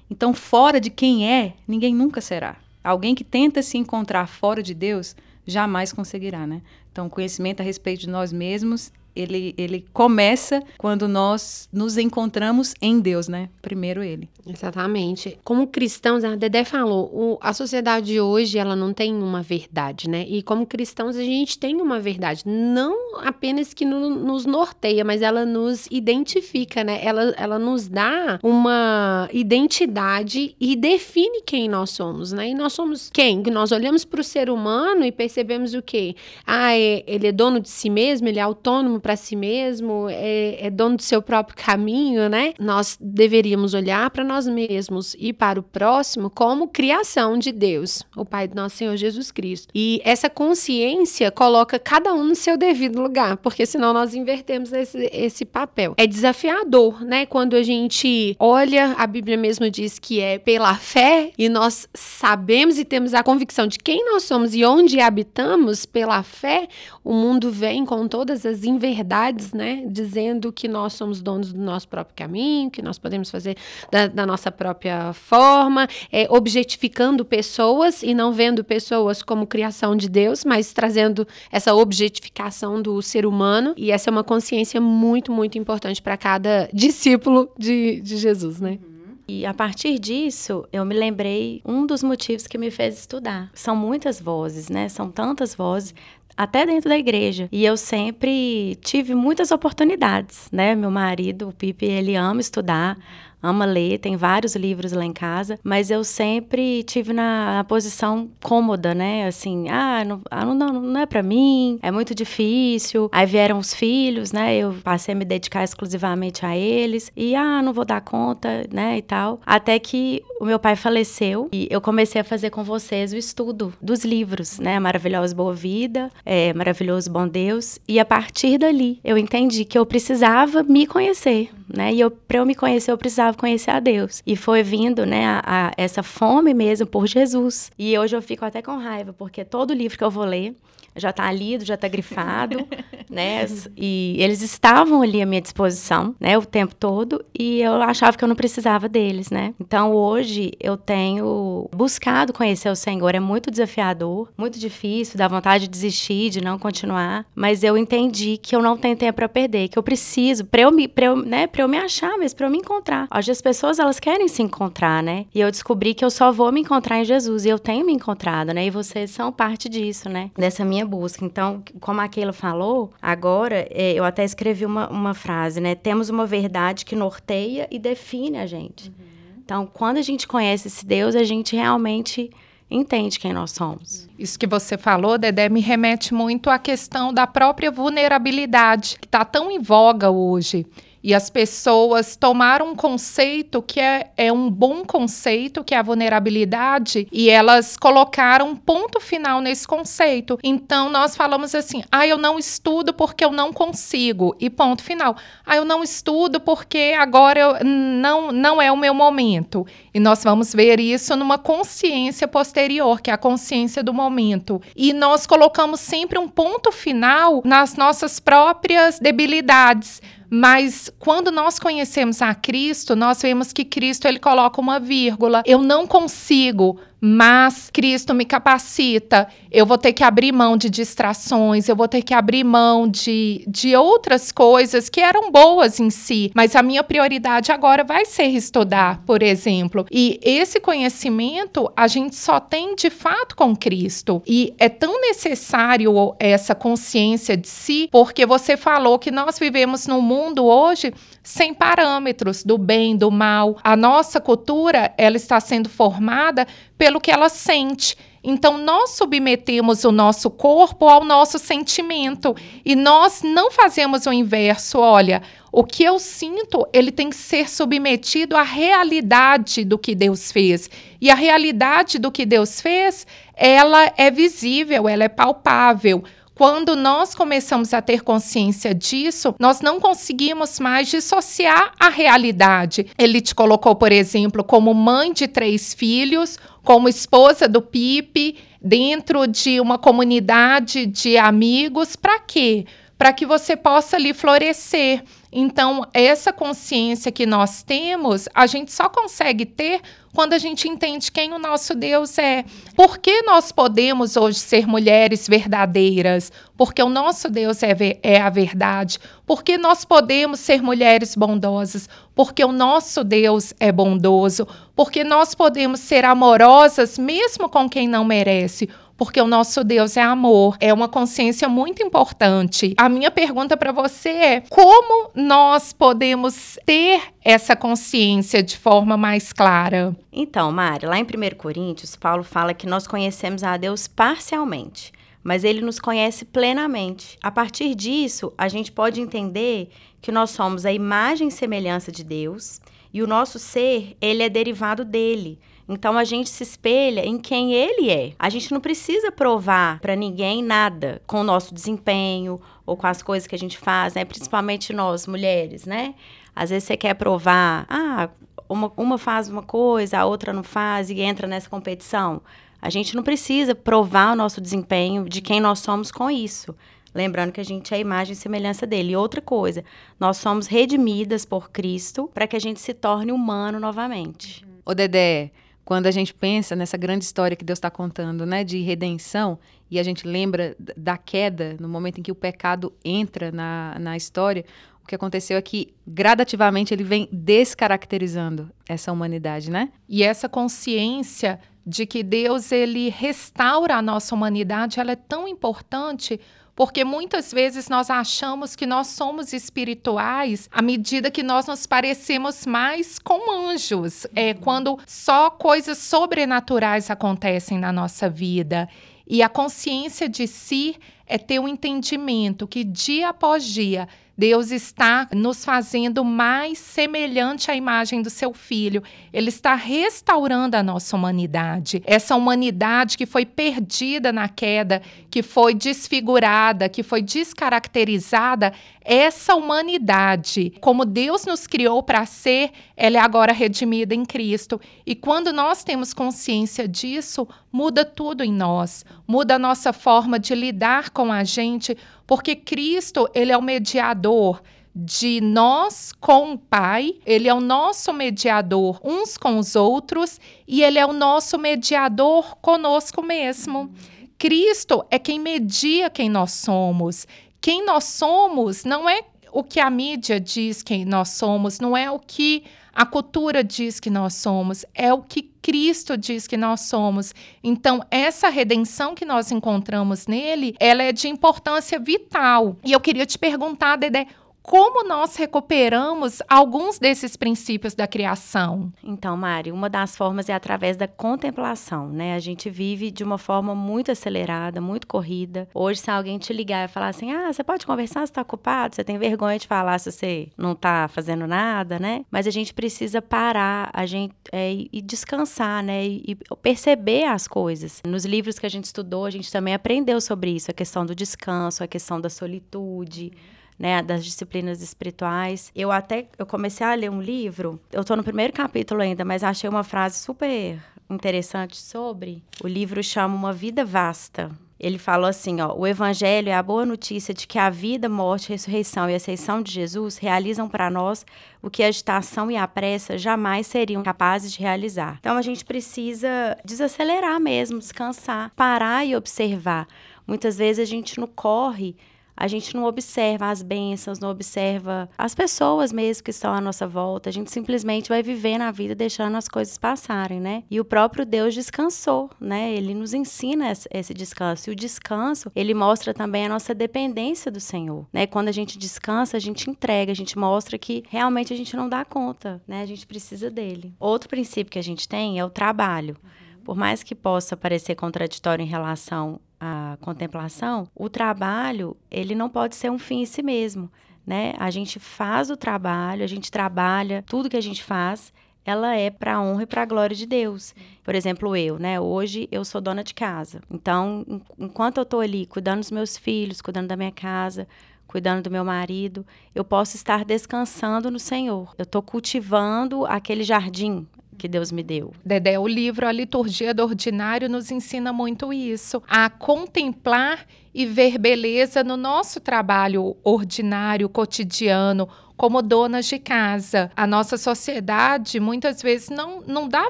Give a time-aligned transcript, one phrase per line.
[0.10, 2.58] Então, fora de quem é, ninguém nunca será.
[2.84, 6.62] Alguém que tenta se encontrar fora de Deus jamais conseguirá, né?
[6.91, 12.99] Então, conhecimento a respeito de nós mesmos, ele, ele começa quando nós nos encontramos em
[12.99, 13.49] Deus, né?
[13.62, 14.30] Primeiro ele.
[14.47, 15.39] Exatamente.
[15.43, 20.08] Como cristãos, a Dedé falou, o- a sociedade de hoje, ela não tem uma verdade,
[20.10, 20.23] né?
[20.28, 22.43] E como cristãos, a gente tem uma verdade.
[22.45, 26.99] Não apenas que no- nos norteia, mas ela nos identifica, né?
[27.04, 32.49] Ela, ela nos dá uma identidade e define quem nós somos, né?
[32.49, 33.41] E nós somos quem?
[33.51, 36.15] Nós olhamos para o ser humano e percebemos o quê?
[36.45, 40.65] Ah, é- ele é dono de si mesmo, ele é autônomo para si mesmo, é,
[40.65, 42.56] é dono do seu próprio caminho, né?
[42.60, 48.26] Nós deveríamos olhar para nós mesmos e para o próximo como criação de Deus, o
[48.26, 49.68] Pai do nosso Senhor Jesus Cristo.
[49.76, 55.08] E essa consciência coloca cada um no seu devido lugar, porque senão nós invertemos esse,
[55.13, 55.94] esse papel.
[55.98, 57.28] É desafiador, né?
[57.28, 62.80] Quando a gente olha, a Bíblia mesmo diz que é pela fé e nós sabemos
[62.80, 66.68] e temos a convicção de quem nós somos e onde habitamos pela fé,
[67.04, 68.63] o mundo vem com todas as
[68.96, 69.84] inverdades, né?
[69.88, 73.58] Dizendo que nós somos donos do nosso próprio caminho, que nós podemos fazer
[73.92, 80.10] da, da nossa própria forma, é, objetificando pessoas e não vendo pessoas como criação de
[80.10, 83.74] Deus, mas trazendo essa objetificação do ser humano.
[83.76, 88.80] E essa é uma consciência muito, muito importante para cada discípulo de, de Jesus, né?
[89.28, 93.50] E a partir disso, eu me lembrei um dos motivos que me fez estudar.
[93.56, 94.88] São muitas vozes, né?
[94.88, 95.96] São tantas vozes,
[96.38, 97.48] até dentro da igreja.
[97.52, 100.76] E eu sempre tive muitas oportunidades, né?
[100.76, 102.98] Meu marido, o Pipe, ele ama estudar,
[103.46, 108.30] ama ler, tem vários livros lá em casa, mas eu sempre tive na, na posição
[108.44, 109.28] cômoda, né?
[109.28, 113.10] Assim, ah, não, ah, não, não, é para mim, é muito difícil.
[113.12, 114.58] Aí vieram os filhos, né?
[114.58, 118.98] Eu passei a me dedicar exclusivamente a eles e ah, não vou dar conta, né,
[118.98, 119.40] e tal.
[119.46, 123.74] Até que o meu pai faleceu e eu comecei a fazer com vocês o estudo
[123.82, 124.80] dos livros, né?
[124.80, 127.80] Maravilhosa Boa Vida, é, Maravilhoso Bom Deus.
[127.88, 131.94] E a partir dali eu entendi que eu precisava me conhecer, né?
[131.94, 134.21] E eu, para eu me conhecer, eu precisava conhecer a Deus.
[134.26, 137.71] E foi vindo, né, a, a, essa fome mesmo por Jesus.
[137.78, 140.56] E hoje eu fico até com raiva, porque todo livro que eu vou ler,
[140.96, 142.68] já está lido, já está grifado,
[143.10, 143.46] né?
[143.76, 148.24] E eles estavam ali à minha disposição, né, o tempo todo, e eu achava que
[148.24, 149.54] eu não precisava deles, né?
[149.60, 155.66] Então hoje eu tenho buscado conhecer o Senhor, é muito desafiador, muito difícil, dá vontade
[155.66, 159.68] de desistir, de não continuar, mas eu entendi que eu não tenho tempo para perder,
[159.68, 162.48] que eu preciso para eu me, para eu, né, para eu me achar, mas para
[162.48, 163.08] eu me encontrar.
[163.16, 165.26] Hoje as pessoas elas querem se encontrar, né?
[165.34, 167.94] E eu descobri que eu só vou me encontrar em Jesus e eu tenho me
[167.94, 168.66] encontrado, né?
[168.66, 170.32] E vocês são parte disso, né?
[170.38, 171.26] Dessa minha busca.
[171.26, 175.76] Então, como a Keila falou, agora é, eu até escrevi uma, uma frase, né?
[175.76, 178.89] Temos uma verdade que norteia e define a gente.
[178.89, 178.95] Uhum.
[179.43, 182.32] Então, quando a gente conhece esse Deus, a gente realmente
[182.69, 184.10] entende quem nós somos.
[184.17, 189.24] Isso que você falou, Dedé, me remete muito à questão da própria vulnerabilidade, que está
[189.24, 190.65] tão em voga hoje.
[191.06, 195.84] E as pessoas tomaram um conceito que é, é um bom conceito, que é a
[195.84, 200.39] vulnerabilidade, e elas colocaram um ponto final nesse conceito.
[200.44, 205.15] Então, nós falamos assim: ah, eu não estudo porque eu não consigo, e ponto final.
[205.46, 209.63] Ah, eu não estudo porque agora eu, não, não é o meu momento.
[209.94, 214.60] E nós vamos ver isso numa consciência posterior, que é a consciência do momento.
[214.76, 220.02] E nós colocamos sempre um ponto final nas nossas próprias debilidades.
[220.30, 225.44] Mas quando nós conhecemos a Cristo, nós vemos que Cristo ele coloca uma vírgula.
[225.46, 229.28] Eu não consigo, mas Cristo me capacita.
[229.52, 233.46] Eu vou ter que abrir mão de distrações, eu vou ter que abrir mão de,
[233.48, 238.26] de outras coisas que eram boas em si, mas a minha prioridade agora vai ser
[238.26, 239.86] estudar, por exemplo.
[239.91, 244.24] E esse conhecimento a gente só tem de fato com Cristo.
[244.26, 250.02] E é tão necessário essa consciência de si, porque você falou que nós vivemos num
[250.02, 250.91] mundo hoje
[251.26, 253.58] sem parâmetros do bem, do mal.
[253.64, 257.98] A nossa cultura, ela está sendo formada pelo que ela sente.
[258.24, 264.78] Então, nós submetemos o nosso corpo ao nosso sentimento e nós não fazemos o inverso.
[264.78, 270.32] Olha, o que eu sinto, ele tem que ser submetido à realidade do que Deus
[270.32, 270.70] fez.
[271.02, 276.04] E a realidade do que Deus fez, ela é visível, ela é palpável.
[276.36, 282.88] Quando nós começamos a ter consciência disso, nós não conseguimos mais dissociar a realidade.
[282.98, 289.26] Ele te colocou, por exemplo, como mãe de três filhos, como esposa do Pipe, dentro
[289.28, 291.95] de uma comunidade de amigos.
[291.95, 292.65] Para quê?
[292.98, 295.06] Para que você possa ali florescer.
[295.38, 299.82] Então, essa consciência que nós temos, a gente só consegue ter
[300.13, 302.45] quando a gente entende quem o nosso Deus é.
[302.74, 306.32] Por que nós podemos hoje ser mulheres verdadeiras?
[306.56, 308.98] Porque o nosso Deus é, é a verdade.
[309.26, 311.89] Porque nós podemos ser mulheres bondosas?
[312.15, 314.48] Porque o nosso Deus é bondoso.
[314.74, 320.02] Porque nós podemos ser amorosas mesmo com quem não merece porque o nosso Deus é
[320.02, 322.74] amor, é uma consciência muito importante.
[322.78, 329.34] A minha pergunta para você é: como nós podemos ter essa consciência de forma mais
[329.34, 329.96] clara?
[330.12, 334.94] Então, Mari, lá em 1 Coríntios, Paulo fala que nós conhecemos a Deus parcialmente
[335.26, 337.18] mas ele nos conhece plenamente.
[337.20, 342.04] A partir disso, a gente pode entender que nós somos a imagem e semelhança de
[342.04, 342.62] Deus
[342.94, 345.38] e o nosso ser, ele é derivado dele.
[345.67, 348.13] Então a gente se espelha em quem ele é.
[348.19, 353.01] A gente não precisa provar para ninguém nada com o nosso desempenho ou com as
[353.01, 354.06] coisas que a gente faz, né?
[354.06, 355.95] Principalmente nós mulheres, né?
[356.36, 358.10] Às vezes você quer provar, ah,
[358.47, 362.21] uma, uma faz uma coisa, a outra não faz e entra nessa competição.
[362.62, 366.56] A gente não precisa provar o nosso desempenho de quem nós somos com isso.
[366.93, 368.93] Lembrando que a gente é a imagem e semelhança dele.
[368.93, 369.65] E outra coisa,
[369.99, 374.45] nós somos redimidas por Cristo para que a gente se torne humano novamente.
[374.65, 375.32] Ô, Dedé,
[375.65, 379.80] quando a gente pensa nessa grande história que Deus está contando, né, de redenção, e
[379.80, 384.45] a gente lembra da queda, no momento em que o pecado entra na, na história,
[384.84, 389.71] o que aconteceu é que gradativamente ele vem descaracterizando essa humanidade, né?
[389.89, 396.21] E essa consciência de que Deus ele restaura a nossa humanidade, ela é tão importante
[396.56, 402.46] porque muitas vezes nós achamos que nós somos espirituais à medida que nós nos parecemos
[402.46, 408.70] mais com anjos, é quando só coisas sobrenaturais acontecem na nossa vida.
[409.08, 413.88] E a consciência de si é ter o um entendimento que dia após dia
[414.18, 418.82] Deus está nos fazendo mais semelhante à imagem do seu filho.
[419.12, 421.84] Ele está restaurando a nossa humanidade.
[421.86, 430.54] Essa humanidade que foi perdida na queda, que foi desfigurada, que foi descaracterizada, essa humanidade,
[430.62, 434.62] como Deus nos criou para ser, ela é agora redimida em Cristo.
[434.86, 440.36] E quando nós temos consciência disso, muda tudo em nós, muda a nossa forma de
[440.36, 441.78] lidar com a gente,
[442.08, 444.42] porque Cristo, ele é o mediador
[444.74, 450.64] de nós com o Pai, ele é o nosso mediador uns com os outros e
[450.64, 453.70] ele é o nosso mediador conosco mesmo.
[454.18, 457.06] Cristo é quem media quem nós somos.
[457.42, 461.92] Quem nós somos não é o que a mídia diz quem nós somos, não é
[461.92, 462.44] o que
[462.76, 467.14] a cultura diz que nós somos, é o que Cristo diz que nós somos.
[467.42, 472.58] Então, essa redenção que nós encontramos nele, ela é de importância vital.
[472.66, 474.08] E eu queria te perguntar, Dedé,
[474.46, 478.72] como nós recuperamos alguns desses princípios da criação?
[478.84, 482.14] Então, Mari, uma das formas é através da contemplação, né?
[482.14, 485.50] A gente vive de uma forma muito acelerada, muito corrida.
[485.52, 488.76] Hoje, se alguém te ligar e falar assim, ah, você pode conversar, você está ocupado,
[488.76, 492.06] você tem vergonha de falar se você não está fazendo nada, né?
[492.12, 495.88] Mas a gente precisa parar, a gente é, e descansar, né?
[495.88, 497.82] E, e perceber as coisas.
[497.84, 500.94] Nos livros que a gente estudou, a gente também aprendeu sobre isso, a questão do
[500.94, 503.12] descanso, a questão da solitude
[503.58, 505.52] né, das disciplinas espirituais.
[505.56, 509.24] Eu até eu comecei a ler um livro, eu estou no primeiro capítulo ainda, mas
[509.24, 512.24] achei uma frase super interessante sobre.
[512.44, 514.32] O livro chama Uma Vida Vasta.
[514.58, 518.30] Ele falou assim, ó, o evangelho é a boa notícia de que a vida, morte,
[518.30, 521.06] ressurreição e ascensão de Jesus realizam para nós
[521.41, 524.98] o que a agitação e a pressa jamais seriam capazes de realizar.
[525.02, 529.68] Então a gente precisa desacelerar mesmo, descansar, parar e observar.
[530.08, 531.76] Muitas vezes a gente não corre
[532.15, 536.67] a gente não observa as bênçãos, não observa as pessoas mesmo que estão à nossa
[536.67, 537.10] volta.
[537.10, 540.43] A gente simplesmente vai viver na vida deixando as coisas passarem, né?
[540.49, 542.54] E o próprio Deus descansou, né?
[542.54, 544.49] Ele nos ensina esse descanso.
[544.49, 548.08] E o descanso, ele mostra também a nossa dependência do Senhor, né?
[548.08, 551.67] Quando a gente descansa, a gente entrega, a gente mostra que realmente a gente não
[551.67, 552.62] dá conta, né?
[552.62, 553.73] A gente precisa dele.
[553.80, 555.97] Outro princípio que a gente tem é o trabalho.
[556.43, 562.56] Por mais que possa parecer contraditório em relação à contemplação, o trabalho, ele não pode
[562.56, 563.72] ser um fim em si mesmo,
[564.06, 564.34] né?
[564.38, 568.12] A gente faz o trabalho, a gente trabalha, tudo que a gente faz,
[568.46, 570.54] ela é para a honra e para a glória de Deus.
[570.84, 571.80] Por exemplo, eu, né?
[571.80, 573.42] Hoje eu sou dona de casa.
[573.50, 577.48] Então, enquanto eu estou ali cuidando dos meus filhos, cuidando da minha casa,
[577.88, 581.56] cuidando do meu marido, eu posso estar descansando no Senhor.
[581.58, 584.93] Eu estou cultivando aquele jardim, que Deus me deu.
[585.04, 590.97] Dedé, o livro A Liturgia do Ordinário nos ensina muito isso, a contemplar e ver
[590.97, 596.71] beleza no nosso trabalho ordinário, cotidiano, como donas de casa.
[596.75, 599.69] A nossa sociedade muitas vezes não, não dá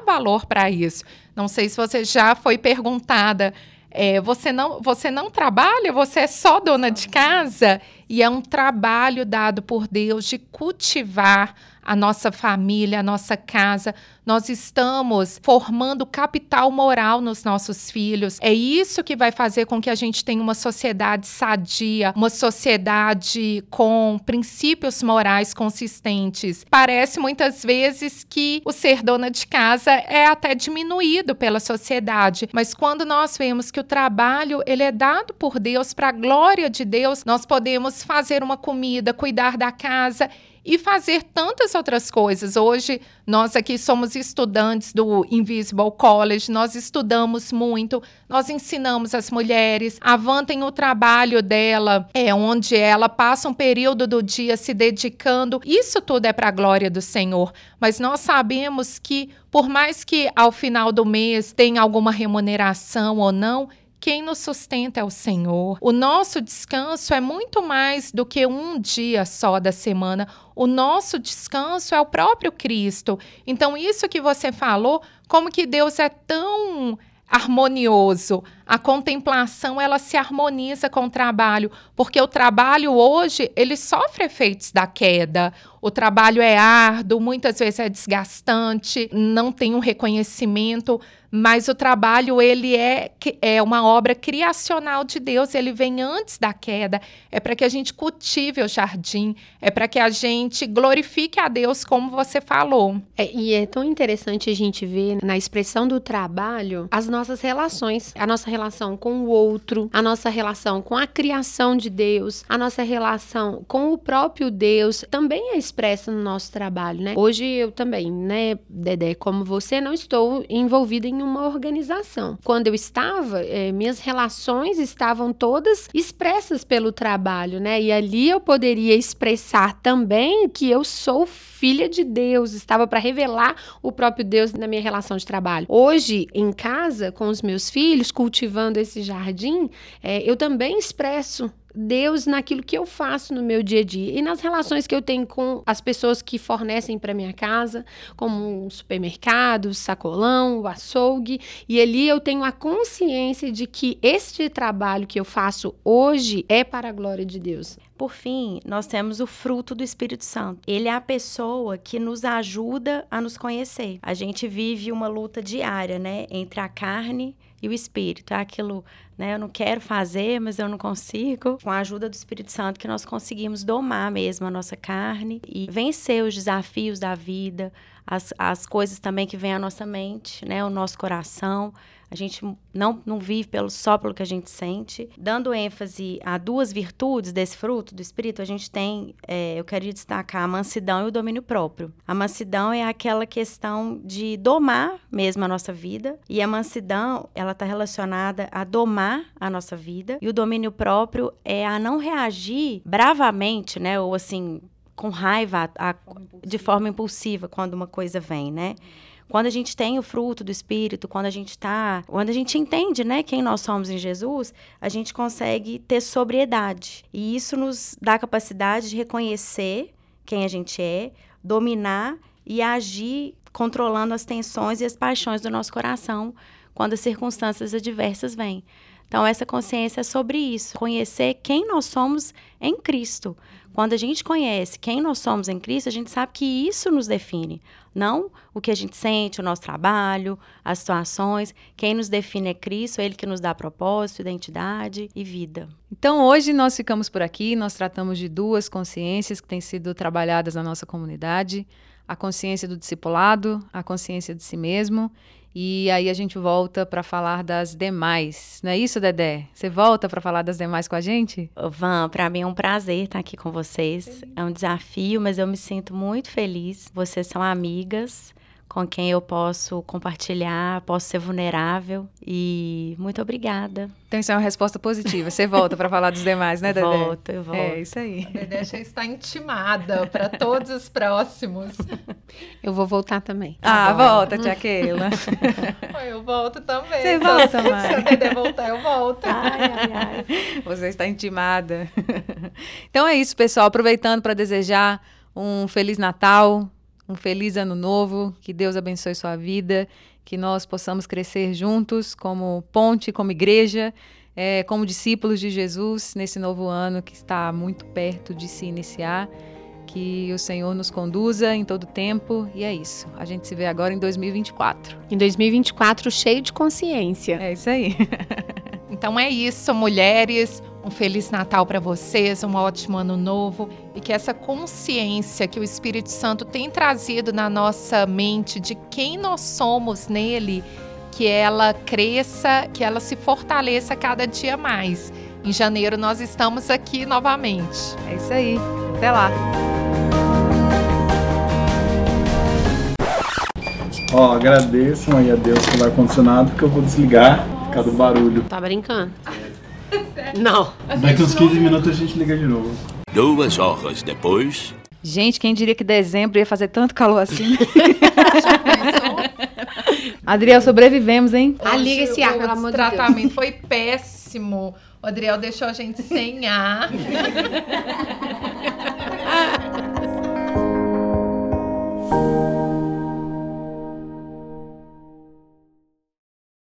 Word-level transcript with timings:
valor 0.00 0.46
para 0.46 0.70
isso. 0.70 1.04
Não 1.34 1.48
sei 1.48 1.68
se 1.68 1.76
você 1.76 2.04
já 2.04 2.34
foi 2.34 2.56
perguntada. 2.56 3.52
É, 3.90 4.20
você, 4.20 4.52
não, 4.52 4.80
você 4.80 5.10
não 5.10 5.30
trabalha, 5.30 5.92
você 5.92 6.20
é 6.20 6.26
só 6.26 6.60
dona 6.60 6.90
de 6.90 7.08
casa. 7.08 7.80
E 8.08 8.22
é 8.22 8.28
um 8.28 8.40
trabalho 8.40 9.26
dado 9.26 9.62
por 9.62 9.88
Deus 9.88 10.24
de 10.24 10.38
cultivar 10.38 11.54
a 11.86 11.94
nossa 11.94 12.32
família, 12.32 12.98
a 12.98 13.02
nossa 13.02 13.36
casa. 13.36 13.94
Nós 14.24 14.48
estamos 14.48 15.38
formando 15.40 16.04
capital 16.04 16.68
moral 16.72 17.20
nos 17.20 17.44
nossos 17.44 17.92
filhos. 17.92 18.38
É 18.40 18.52
isso 18.52 19.04
que 19.04 19.14
vai 19.14 19.30
fazer 19.30 19.66
com 19.66 19.80
que 19.80 19.88
a 19.88 19.94
gente 19.94 20.24
tenha 20.24 20.42
uma 20.42 20.54
sociedade 20.54 21.28
sadia, 21.28 22.12
uma 22.16 22.28
sociedade 22.28 23.64
com 23.70 24.18
princípios 24.26 25.00
morais 25.00 25.54
consistentes. 25.54 26.64
Parece 26.68 27.20
muitas 27.20 27.62
vezes 27.62 28.26
que 28.28 28.60
o 28.64 28.72
ser 28.72 29.00
dona 29.00 29.30
de 29.30 29.46
casa 29.46 29.92
é 29.92 30.26
até 30.26 30.56
diminuído 30.56 31.36
pela 31.36 31.60
sociedade, 31.60 32.48
mas 32.52 32.74
quando 32.74 33.04
nós 33.04 33.38
vemos 33.38 33.70
que 33.70 33.78
o 33.78 33.84
trabalho 33.84 34.60
ele 34.66 34.82
é 34.82 34.90
dado 34.90 35.32
por 35.34 35.60
Deus 35.60 35.94
para 35.94 36.08
a 36.08 36.12
glória 36.12 36.68
de 36.68 36.84
Deus, 36.84 37.24
nós 37.24 37.46
podemos 37.46 37.95
fazer 38.02 38.42
uma 38.42 38.56
comida, 38.56 39.12
cuidar 39.12 39.56
da 39.56 39.70
casa 39.72 40.28
e 40.66 40.76
fazer 40.78 41.22
tantas 41.22 41.76
outras 41.76 42.10
coisas. 42.10 42.56
Hoje, 42.56 43.00
nós 43.24 43.54
aqui 43.54 43.78
somos 43.78 44.16
estudantes 44.16 44.92
do 44.92 45.24
Invisible 45.30 45.92
College, 45.96 46.50
nós 46.50 46.74
estudamos 46.74 47.52
muito, 47.52 48.02
nós 48.28 48.50
ensinamos 48.50 49.14
as 49.14 49.30
mulheres, 49.30 49.96
a 50.00 50.16
Van 50.16 50.44
tem 50.44 50.64
o 50.64 50.72
trabalho 50.72 51.40
dela, 51.40 52.08
é 52.12 52.34
onde 52.34 52.74
ela 52.74 53.08
passa 53.08 53.48
um 53.48 53.54
período 53.54 54.08
do 54.08 54.20
dia 54.20 54.56
se 54.56 54.74
dedicando. 54.74 55.60
Isso 55.64 56.00
tudo 56.00 56.26
é 56.26 56.32
para 56.32 56.48
a 56.48 56.52
glória 56.52 56.90
do 56.90 57.00
Senhor, 57.00 57.52
mas 57.80 58.00
nós 58.00 58.18
sabemos 58.18 58.98
que, 58.98 59.30
por 59.52 59.68
mais 59.68 60.02
que 60.02 60.28
ao 60.34 60.50
final 60.50 60.90
do 60.90 61.04
mês 61.04 61.52
tenha 61.52 61.80
alguma 61.80 62.10
remuneração 62.10 63.18
ou 63.18 63.30
não, 63.30 63.68
quem 64.00 64.22
nos 64.22 64.38
sustenta 64.38 65.00
é 65.00 65.04
o 65.04 65.10
Senhor. 65.10 65.78
O 65.80 65.92
nosso 65.92 66.40
descanso 66.40 67.12
é 67.12 67.20
muito 67.20 67.62
mais 67.62 68.12
do 68.12 68.24
que 68.24 68.46
um 68.46 68.78
dia 68.78 69.24
só 69.24 69.58
da 69.58 69.72
semana. 69.72 70.28
O 70.54 70.66
nosso 70.66 71.18
descanso 71.18 71.94
é 71.94 72.00
o 72.00 72.06
próprio 72.06 72.52
Cristo. 72.52 73.18
Então, 73.46 73.76
isso 73.76 74.08
que 74.08 74.20
você 74.20 74.52
falou, 74.52 75.02
como 75.28 75.50
que 75.50 75.66
Deus 75.66 75.98
é 75.98 76.08
tão 76.08 76.98
harmonioso. 77.28 78.44
A 78.66 78.78
contemplação 78.78 79.80
ela 79.80 79.96
se 79.98 80.16
harmoniza 80.16 80.90
com 80.90 81.04
o 81.04 81.10
trabalho, 81.10 81.70
porque 81.94 82.20
o 82.20 82.26
trabalho 82.26 82.92
hoje 82.92 83.48
ele 83.54 83.76
sofre 83.76 84.24
efeitos 84.24 84.72
da 84.72 84.88
queda. 84.88 85.52
O 85.80 85.90
trabalho 85.90 86.42
é 86.42 86.56
árduo, 86.56 87.20
muitas 87.20 87.60
vezes 87.60 87.78
é 87.78 87.88
desgastante, 87.88 89.08
não 89.12 89.52
tem 89.52 89.72
um 89.72 89.78
reconhecimento, 89.78 91.00
mas 91.30 91.68
o 91.68 91.74
trabalho 91.74 92.40
ele 92.40 92.74
é, 92.76 93.10
é 93.42 93.62
uma 93.62 93.86
obra 93.86 94.14
criacional 94.14 95.04
de 95.04 95.20
Deus, 95.20 95.54
ele 95.54 95.72
vem 95.72 96.00
antes 96.00 96.38
da 96.38 96.52
queda, 96.52 97.00
é 97.30 97.38
para 97.38 97.54
que 97.54 97.64
a 97.64 97.68
gente 97.68 97.92
cultive 97.92 98.62
o 98.62 98.68
jardim, 98.68 99.36
é 99.60 99.70
para 99.70 99.86
que 99.86 99.98
a 99.98 100.08
gente 100.08 100.66
glorifique 100.66 101.38
a 101.38 101.48
Deus 101.48 101.84
como 101.84 102.10
você 102.10 102.40
falou. 102.40 103.00
É, 103.16 103.30
e 103.32 103.52
é 103.52 103.66
tão 103.66 103.84
interessante 103.84 104.50
a 104.50 104.54
gente 104.54 104.86
ver 104.86 105.18
na 105.22 105.36
expressão 105.36 105.86
do 105.86 106.00
trabalho 106.00 106.88
as 106.90 107.08
nossas 107.08 107.40
relações, 107.40 108.14
a 108.18 108.26
nossa 108.26 108.48
relação 108.56 108.96
com 108.96 109.20
o 109.20 109.26
outro, 109.28 109.90
a 109.92 110.00
nossa 110.00 110.30
relação 110.30 110.80
com 110.80 110.96
a 110.96 111.06
criação 111.06 111.76
de 111.76 111.90
Deus, 111.90 112.42
a 112.48 112.56
nossa 112.56 112.82
relação 112.82 113.62
com 113.68 113.92
o 113.92 113.98
próprio 113.98 114.50
Deus, 114.50 115.04
também 115.10 115.52
é 115.52 115.58
expressa 115.58 116.10
no 116.10 116.22
nosso 116.22 116.50
trabalho, 116.50 117.02
né? 117.02 117.14
Hoje 117.16 117.44
eu 117.44 117.70
também, 117.70 118.10
né, 118.10 118.58
Dedé, 118.68 119.14
como 119.14 119.44
você, 119.44 119.80
não 119.80 119.92
estou 119.92 120.44
envolvida 120.48 121.06
em 121.06 121.20
uma 121.22 121.46
organização. 121.46 122.38
Quando 122.42 122.68
eu 122.68 122.74
estava, 122.74 123.40
é, 123.40 123.70
minhas 123.72 123.98
relações 124.00 124.78
estavam 124.78 125.32
todas 125.32 125.88
expressas 125.92 126.64
pelo 126.64 126.90
trabalho, 126.90 127.60
né? 127.60 127.80
E 127.80 127.92
ali 127.92 128.30
eu 128.30 128.40
poderia 128.40 128.94
expressar 128.94 129.78
também 129.82 130.48
que 130.48 130.70
eu 130.70 130.82
sou 130.82 131.26
filha 131.26 131.88
de 131.88 132.04
Deus, 132.04 132.52
estava 132.52 132.86
para 132.86 132.98
revelar 132.98 133.56
o 133.82 133.90
próprio 133.90 134.24
Deus 134.24 134.52
na 134.52 134.66
minha 134.66 134.80
relação 134.80 135.16
de 135.16 135.26
trabalho. 135.26 135.66
Hoje, 135.68 136.26
em 136.34 136.52
casa, 136.52 137.10
com 137.10 137.28
os 137.28 137.42
meus 137.42 137.70
filhos, 137.70 138.10
cultivando 138.46 138.78
esse 138.78 139.02
jardim, 139.02 139.68
é, 140.02 140.22
eu 140.22 140.36
também 140.36 140.78
expresso 140.78 141.50
Deus 141.76 142.24
naquilo 142.26 142.62
que 142.62 142.78
eu 142.78 142.86
faço 142.86 143.34
no 143.34 143.42
meu 143.42 143.62
dia 143.62 143.80
a 143.80 143.84
dia 143.84 144.18
e 144.18 144.22
nas 144.22 144.40
relações 144.40 144.86
que 144.86 144.94
eu 144.94 145.02
tenho 145.02 145.26
com 145.26 145.62
as 145.66 145.78
pessoas 145.78 146.22
que 146.22 146.38
fornecem 146.38 146.98
para 146.98 147.12
minha 147.12 147.34
casa, 147.34 147.84
como 148.16 148.64
um 148.64 148.70
supermercado, 148.70 149.74
sacolão, 149.74 150.60
o 150.60 150.66
açougue, 150.66 151.38
e 151.68 151.78
ali 151.78 152.08
eu 152.08 152.18
tenho 152.18 152.42
a 152.42 152.50
consciência 152.50 153.52
de 153.52 153.66
que 153.66 153.98
este 154.00 154.48
trabalho 154.48 155.06
que 155.06 155.20
eu 155.20 155.24
faço 155.24 155.74
hoje 155.84 156.46
é 156.48 156.64
para 156.64 156.88
a 156.88 156.92
glória 156.92 157.26
de 157.26 157.38
Deus. 157.38 157.78
Por 157.98 158.12
fim, 158.12 158.60
nós 158.64 158.86
temos 158.86 159.20
o 159.20 159.26
fruto 159.26 159.74
do 159.74 159.84
Espírito 159.84 160.24
Santo. 160.24 160.60
Ele 160.66 160.88
é 160.88 160.92
a 160.92 161.00
pessoa 161.00 161.76
que 161.76 161.98
nos 161.98 162.24
ajuda 162.24 163.06
a 163.10 163.20
nos 163.20 163.36
conhecer. 163.36 163.98
A 164.02 164.14
gente 164.14 164.48
vive 164.48 164.92
uma 164.92 165.08
luta 165.08 165.42
diária, 165.42 165.98
né, 165.98 166.26
entre 166.30 166.60
a 166.60 166.68
carne 166.68 167.34
e 167.66 167.68
o 167.68 167.72
espírito. 167.72 168.32
É 168.32 168.36
aquilo, 168.36 168.84
né? 169.18 169.34
Eu 169.34 169.38
não 169.38 169.48
quero 169.48 169.80
fazer, 169.80 170.40
mas 170.40 170.58
eu 170.58 170.68
não 170.68 170.78
consigo. 170.78 171.58
Com 171.62 171.70
a 171.70 171.78
ajuda 171.78 172.08
do 172.08 172.14
Espírito 172.14 172.50
Santo 172.50 172.80
que 172.80 172.88
nós 172.88 173.04
conseguimos 173.04 173.64
domar 173.64 174.10
mesmo 174.10 174.46
a 174.46 174.50
nossa 174.50 174.76
carne 174.76 175.42
e 175.46 175.66
vencer 175.70 176.24
os 176.24 176.34
desafios 176.34 176.98
da 176.98 177.14
vida, 177.14 177.72
as, 178.06 178.32
as 178.38 178.66
coisas 178.66 178.98
também 178.98 179.26
que 179.26 179.36
vêm 179.36 179.54
à 179.54 179.58
nossa 179.58 179.84
mente, 179.84 180.46
né? 180.46 180.64
O 180.64 180.70
nosso 180.70 180.96
coração. 180.96 181.74
A 182.10 182.14
gente 182.14 182.44
não, 182.72 183.02
não 183.04 183.18
vive 183.18 183.48
pelo, 183.48 183.68
só 183.68 183.98
pelo 183.98 184.14
que 184.14 184.22
a 184.22 184.26
gente 184.26 184.50
sente. 184.50 185.08
Dando 185.18 185.52
ênfase 185.52 186.20
a 186.24 186.38
duas 186.38 186.72
virtudes 186.72 187.32
desse 187.32 187.56
fruto 187.56 187.94
do 187.94 188.02
Espírito, 188.02 188.40
a 188.40 188.44
gente 188.44 188.70
tem, 188.70 189.14
é, 189.26 189.58
eu 189.58 189.64
queria 189.64 189.92
destacar 189.92 190.42
a 190.42 190.48
mansidão 190.48 191.04
e 191.04 191.08
o 191.08 191.10
domínio 191.10 191.42
próprio. 191.42 191.92
A 192.06 192.14
mansidão 192.14 192.72
é 192.72 192.84
aquela 192.84 193.26
questão 193.26 194.00
de 194.04 194.36
domar 194.36 195.00
mesmo 195.10 195.44
a 195.44 195.48
nossa 195.48 195.72
vida, 195.72 196.18
e 196.28 196.40
a 196.40 196.46
mansidão, 196.46 197.28
ela 197.34 197.52
está 197.52 197.64
relacionada 197.64 198.48
a 198.52 198.64
domar 198.64 199.24
a 199.38 199.48
nossa 199.48 199.76
vida, 199.76 200.18
e 200.20 200.28
o 200.28 200.32
domínio 200.32 200.70
próprio 200.70 201.32
é 201.44 201.66
a 201.66 201.78
não 201.78 201.98
reagir 201.98 202.82
bravamente, 202.84 203.80
né, 203.80 203.98
ou 204.00 204.14
assim, 204.14 204.60
com 204.94 205.08
raiva, 205.08 205.70
a, 205.78 205.94
de 206.44 206.58
forma 206.58 206.88
impulsiva 206.88 207.48
quando 207.48 207.74
uma 207.74 207.86
coisa 207.86 208.18
vem, 208.18 208.50
né? 208.50 208.74
Quando 209.28 209.46
a 209.46 209.50
gente 209.50 209.76
tem 209.76 209.98
o 209.98 210.02
fruto 210.02 210.44
do 210.44 210.52
Espírito, 210.52 211.08
quando 211.08 211.26
a 211.26 211.30
gente 211.30 211.50
está, 211.50 212.04
quando 212.06 212.28
a 212.28 212.32
gente 212.32 212.56
entende, 212.56 213.02
né, 213.02 213.22
quem 213.22 213.42
nós 213.42 213.60
somos 213.60 213.90
em 213.90 213.98
Jesus, 213.98 214.54
a 214.80 214.88
gente 214.88 215.12
consegue 215.12 215.80
ter 215.80 216.00
sobriedade. 216.00 217.04
E 217.12 217.34
isso 217.34 217.56
nos 217.56 217.96
dá 218.00 218.14
a 218.14 218.18
capacidade 218.18 218.88
de 218.88 218.96
reconhecer 218.96 219.92
quem 220.24 220.44
a 220.44 220.48
gente 220.48 220.80
é, 220.80 221.12
dominar 221.42 222.16
e 222.44 222.62
agir 222.62 223.34
controlando 223.52 224.14
as 224.14 224.24
tensões 224.24 224.80
e 224.80 224.84
as 224.84 224.96
paixões 224.96 225.40
do 225.40 225.50
nosso 225.50 225.72
coração 225.72 226.34
quando 226.74 226.92
as 226.92 227.00
circunstâncias 227.00 227.72
adversas 227.72 228.34
vêm. 228.34 228.62
Então, 229.08 229.24
essa 229.24 229.46
consciência 229.46 230.00
é 230.00 230.04
sobre 230.04 230.36
isso, 230.38 230.76
conhecer 230.76 231.34
quem 231.42 231.66
nós 231.66 231.84
somos 231.84 232.34
em 232.60 232.76
Cristo. 232.76 233.36
Quando 233.72 233.92
a 233.92 233.96
gente 233.98 234.24
conhece 234.24 234.78
quem 234.78 235.02
nós 235.02 235.18
somos 235.18 235.48
em 235.48 235.60
Cristo, 235.60 235.88
a 235.88 235.92
gente 235.92 236.10
sabe 236.10 236.32
que 236.32 236.66
isso 236.66 236.90
nos 236.90 237.06
define, 237.06 237.60
não 237.94 238.30
o 238.54 238.60
que 238.60 238.70
a 238.70 238.74
gente 238.74 238.96
sente, 238.96 239.38
o 239.38 239.44
nosso 239.44 239.60
trabalho, 239.60 240.38
as 240.64 240.78
situações. 240.78 241.54
Quem 241.76 241.92
nos 241.92 242.08
define 242.08 242.48
é 242.48 242.54
Cristo, 242.54 243.00
é 243.00 243.04
Ele 243.04 243.14
que 243.14 243.26
nos 243.26 243.38
dá 243.38 243.54
propósito, 243.54 244.22
identidade 244.22 245.10
e 245.14 245.22
vida. 245.22 245.68
Então, 245.92 246.24
hoje 246.24 246.54
nós 246.54 246.74
ficamos 246.74 247.10
por 247.10 247.20
aqui, 247.20 247.54
nós 247.54 247.74
tratamos 247.74 248.18
de 248.18 248.30
duas 248.30 248.66
consciências 248.66 249.42
que 249.42 249.46
têm 249.46 249.60
sido 249.60 249.94
trabalhadas 249.94 250.54
na 250.54 250.62
nossa 250.62 250.86
comunidade: 250.86 251.66
a 252.08 252.16
consciência 252.16 252.66
do 252.66 252.78
discipulado, 252.78 253.60
a 253.70 253.82
consciência 253.82 254.34
de 254.34 254.42
si 254.42 254.56
mesmo 254.56 255.12
e 255.58 255.90
aí 255.90 256.10
a 256.10 256.12
gente 256.12 256.36
volta 256.36 256.84
para 256.84 257.02
falar 257.02 257.42
das 257.42 257.74
demais. 257.74 258.60
Não 258.62 258.72
é 258.72 258.76
isso, 258.76 259.00
Dedé? 259.00 259.46
Você 259.54 259.70
volta 259.70 260.06
para 260.06 260.20
falar 260.20 260.42
das 260.42 260.58
demais 260.58 260.86
com 260.86 260.94
a 260.94 261.00
gente? 261.00 261.50
Van, 261.70 262.10
para 262.10 262.28
mim 262.28 262.42
é 262.42 262.46
um 262.46 262.52
prazer 262.52 263.04
estar 263.04 263.20
aqui 263.20 263.38
com 263.38 263.50
vocês. 263.50 264.22
É 264.36 264.44
um 264.44 264.52
desafio, 264.52 265.18
mas 265.18 265.38
eu 265.38 265.46
me 265.46 265.56
sinto 265.56 265.94
muito 265.94 266.30
feliz. 266.30 266.90
Vocês 266.92 267.26
são 267.26 267.42
amigas 267.42 268.34
com 268.68 268.86
quem 268.86 269.10
eu 269.10 269.20
posso 269.20 269.82
compartilhar, 269.82 270.80
posso 270.82 271.08
ser 271.08 271.18
vulnerável 271.18 272.08
e 272.24 272.94
muito 272.98 273.22
obrigada. 273.22 273.88
Então 274.08 274.20
isso 274.20 274.30
é 274.30 274.34
uma 274.34 274.40
resposta 274.40 274.78
positiva. 274.78 275.30
Você 275.30 275.46
volta 275.46 275.76
para 275.76 275.88
falar 275.88 276.10
dos 276.10 276.22
demais, 276.22 276.60
né, 276.60 276.72
Dedé? 276.72 276.86
Volto, 276.86 277.28
eu 277.30 277.42
volto. 277.42 277.58
É 277.58 277.80
isso 277.80 277.98
aí. 277.98 278.26
A 278.28 278.38
Dedé 278.38 278.64
já 278.64 278.78
está 278.78 279.04
intimada 279.04 280.06
para 280.06 280.28
todos 280.28 280.70
os 280.70 280.88
próximos. 280.88 281.76
Eu 282.62 282.72
vou 282.72 282.86
voltar 282.86 283.20
também. 283.20 283.56
Ah, 283.62 283.86
tá 283.86 283.92
volta, 283.92 284.38
tia 284.38 284.54
Keila. 284.54 285.10
eu 286.04 286.22
volto 286.22 286.60
também. 286.60 287.00
Você 287.00 287.18
volta, 287.18 287.62
mãe. 287.62 287.80
Se 287.80 287.94
a 287.94 288.00
Dedé 288.00 288.34
voltar, 288.34 288.68
eu 288.68 288.82
volto. 288.82 289.24
Ai, 289.24 289.60
ai, 289.60 289.92
ai. 289.92 290.62
Você 290.64 290.88
está 290.88 291.06
intimada. 291.06 291.88
Então 292.90 293.06
é 293.06 293.14
isso, 293.14 293.36
pessoal. 293.36 293.66
Aproveitando 293.66 294.22
para 294.22 294.34
desejar 294.34 295.00
um 295.34 295.68
feliz 295.68 295.98
Natal, 295.98 296.68
um 297.08 297.14
feliz 297.14 297.56
ano 297.56 297.74
novo, 297.74 298.34
que 298.40 298.52
Deus 298.52 298.76
abençoe 298.76 299.14
sua 299.14 299.36
vida, 299.36 299.88
que 300.24 300.36
nós 300.36 300.66
possamos 300.66 301.06
crescer 301.06 301.54
juntos 301.54 302.14
como 302.14 302.64
ponte, 302.72 303.12
como 303.12 303.30
igreja, 303.30 303.94
é, 304.34 304.62
como 304.64 304.84
discípulos 304.84 305.40
de 305.40 305.50
Jesus 305.50 306.14
nesse 306.14 306.38
novo 306.38 306.66
ano 306.66 307.00
que 307.02 307.14
está 307.14 307.52
muito 307.52 307.84
perto 307.86 308.34
de 308.34 308.48
se 308.48 308.66
iniciar. 308.66 309.28
Que 309.86 310.32
o 310.32 310.38
Senhor 310.38 310.74
nos 310.74 310.90
conduza 310.90 311.54
em 311.54 311.64
todo 311.64 311.86
tempo 311.86 312.50
e 312.54 312.64
é 312.64 312.74
isso. 312.74 313.06
A 313.16 313.24
gente 313.24 313.46
se 313.46 313.54
vê 313.54 313.66
agora 313.66 313.94
em 313.94 313.98
2024. 313.98 314.98
Em 315.10 315.16
2024, 315.16 316.10
cheio 316.10 316.42
de 316.42 316.52
consciência. 316.52 317.38
É 317.40 317.52
isso 317.52 317.70
aí. 317.70 317.96
Então 318.88 319.18
é 319.18 319.28
isso, 319.28 319.74
mulheres. 319.74 320.62
Um 320.86 320.90
feliz 320.90 321.32
Natal 321.32 321.66
para 321.66 321.80
vocês, 321.80 322.44
um 322.44 322.54
ótimo 322.54 322.96
ano 322.96 323.16
novo 323.16 323.68
e 323.92 324.00
que 324.00 324.12
essa 324.12 324.32
consciência 324.32 325.48
que 325.48 325.58
o 325.58 325.64
Espírito 325.64 326.08
Santo 326.08 326.44
tem 326.44 326.70
trazido 326.70 327.32
na 327.32 327.50
nossa 327.50 328.06
mente 328.06 328.60
de 328.60 328.76
quem 328.88 329.18
nós 329.18 329.40
somos 329.40 330.06
nele, 330.06 330.62
que 331.10 331.26
ela 331.26 331.74
cresça, 331.74 332.68
que 332.72 332.84
ela 332.84 333.00
se 333.00 333.16
fortaleça 333.16 333.96
cada 333.96 334.28
dia 334.28 334.56
mais. 334.56 335.12
Em 335.44 335.52
janeiro 335.52 335.98
nós 335.98 336.20
estamos 336.20 336.70
aqui 336.70 337.04
novamente. 337.04 337.96
É 338.08 338.14
isso 338.14 338.32
aí. 338.32 338.56
Até 338.96 339.10
lá. 339.10 339.28
Ó, 344.12 344.34
agradeçam 344.34 345.18
aí 345.18 345.32
a 345.32 345.34
Deus 345.34 345.58
pelo 345.66 345.84
ar-condicionado, 345.86 346.50
porque 346.50 346.64
eu 346.64 346.68
vou 346.68 346.80
desligar 346.80 347.44
por 347.64 347.70
causa 347.72 347.90
do 347.90 347.96
barulho. 347.96 348.44
Tá 348.44 348.60
brincando? 348.60 349.10
Não. 350.38 350.72
A 350.88 350.96
Daqui 350.96 351.22
uns 351.22 351.34
15 351.34 351.60
minutos 351.60 351.88
a 351.88 351.92
gente 351.92 352.18
liga 352.18 352.36
de 352.36 352.46
novo. 352.46 352.74
Duas 353.12 353.58
horas 353.58 354.02
depois. 354.02 354.74
Gente, 355.02 355.38
quem 355.38 355.54
diria 355.54 355.74
que 355.74 355.84
dezembro 355.84 356.38
ia 356.38 356.46
fazer 356.46 356.68
tanto 356.68 356.94
calor 356.94 357.20
assim? 357.20 357.50
Né? 357.50 357.58
Adriel, 360.26 360.60
sobrevivemos, 360.60 361.32
hein? 361.32 361.56
A 361.64 361.72
ah, 361.72 361.76
liga 361.76 362.02
esse 362.02 362.22
ar, 362.22 362.32
pelo 362.32 362.50
amor 362.50 362.72
de 362.72 362.76
Deus. 362.76 362.88
O 362.88 362.90
tratamento 362.90 363.34
foi 363.34 363.52
péssimo. 363.52 364.74
O 365.00 365.06
Adriel 365.06 365.38
deixou 365.38 365.68
a 365.68 365.72
gente 365.72 366.02
sem 366.02 366.46
ar. 366.46 366.90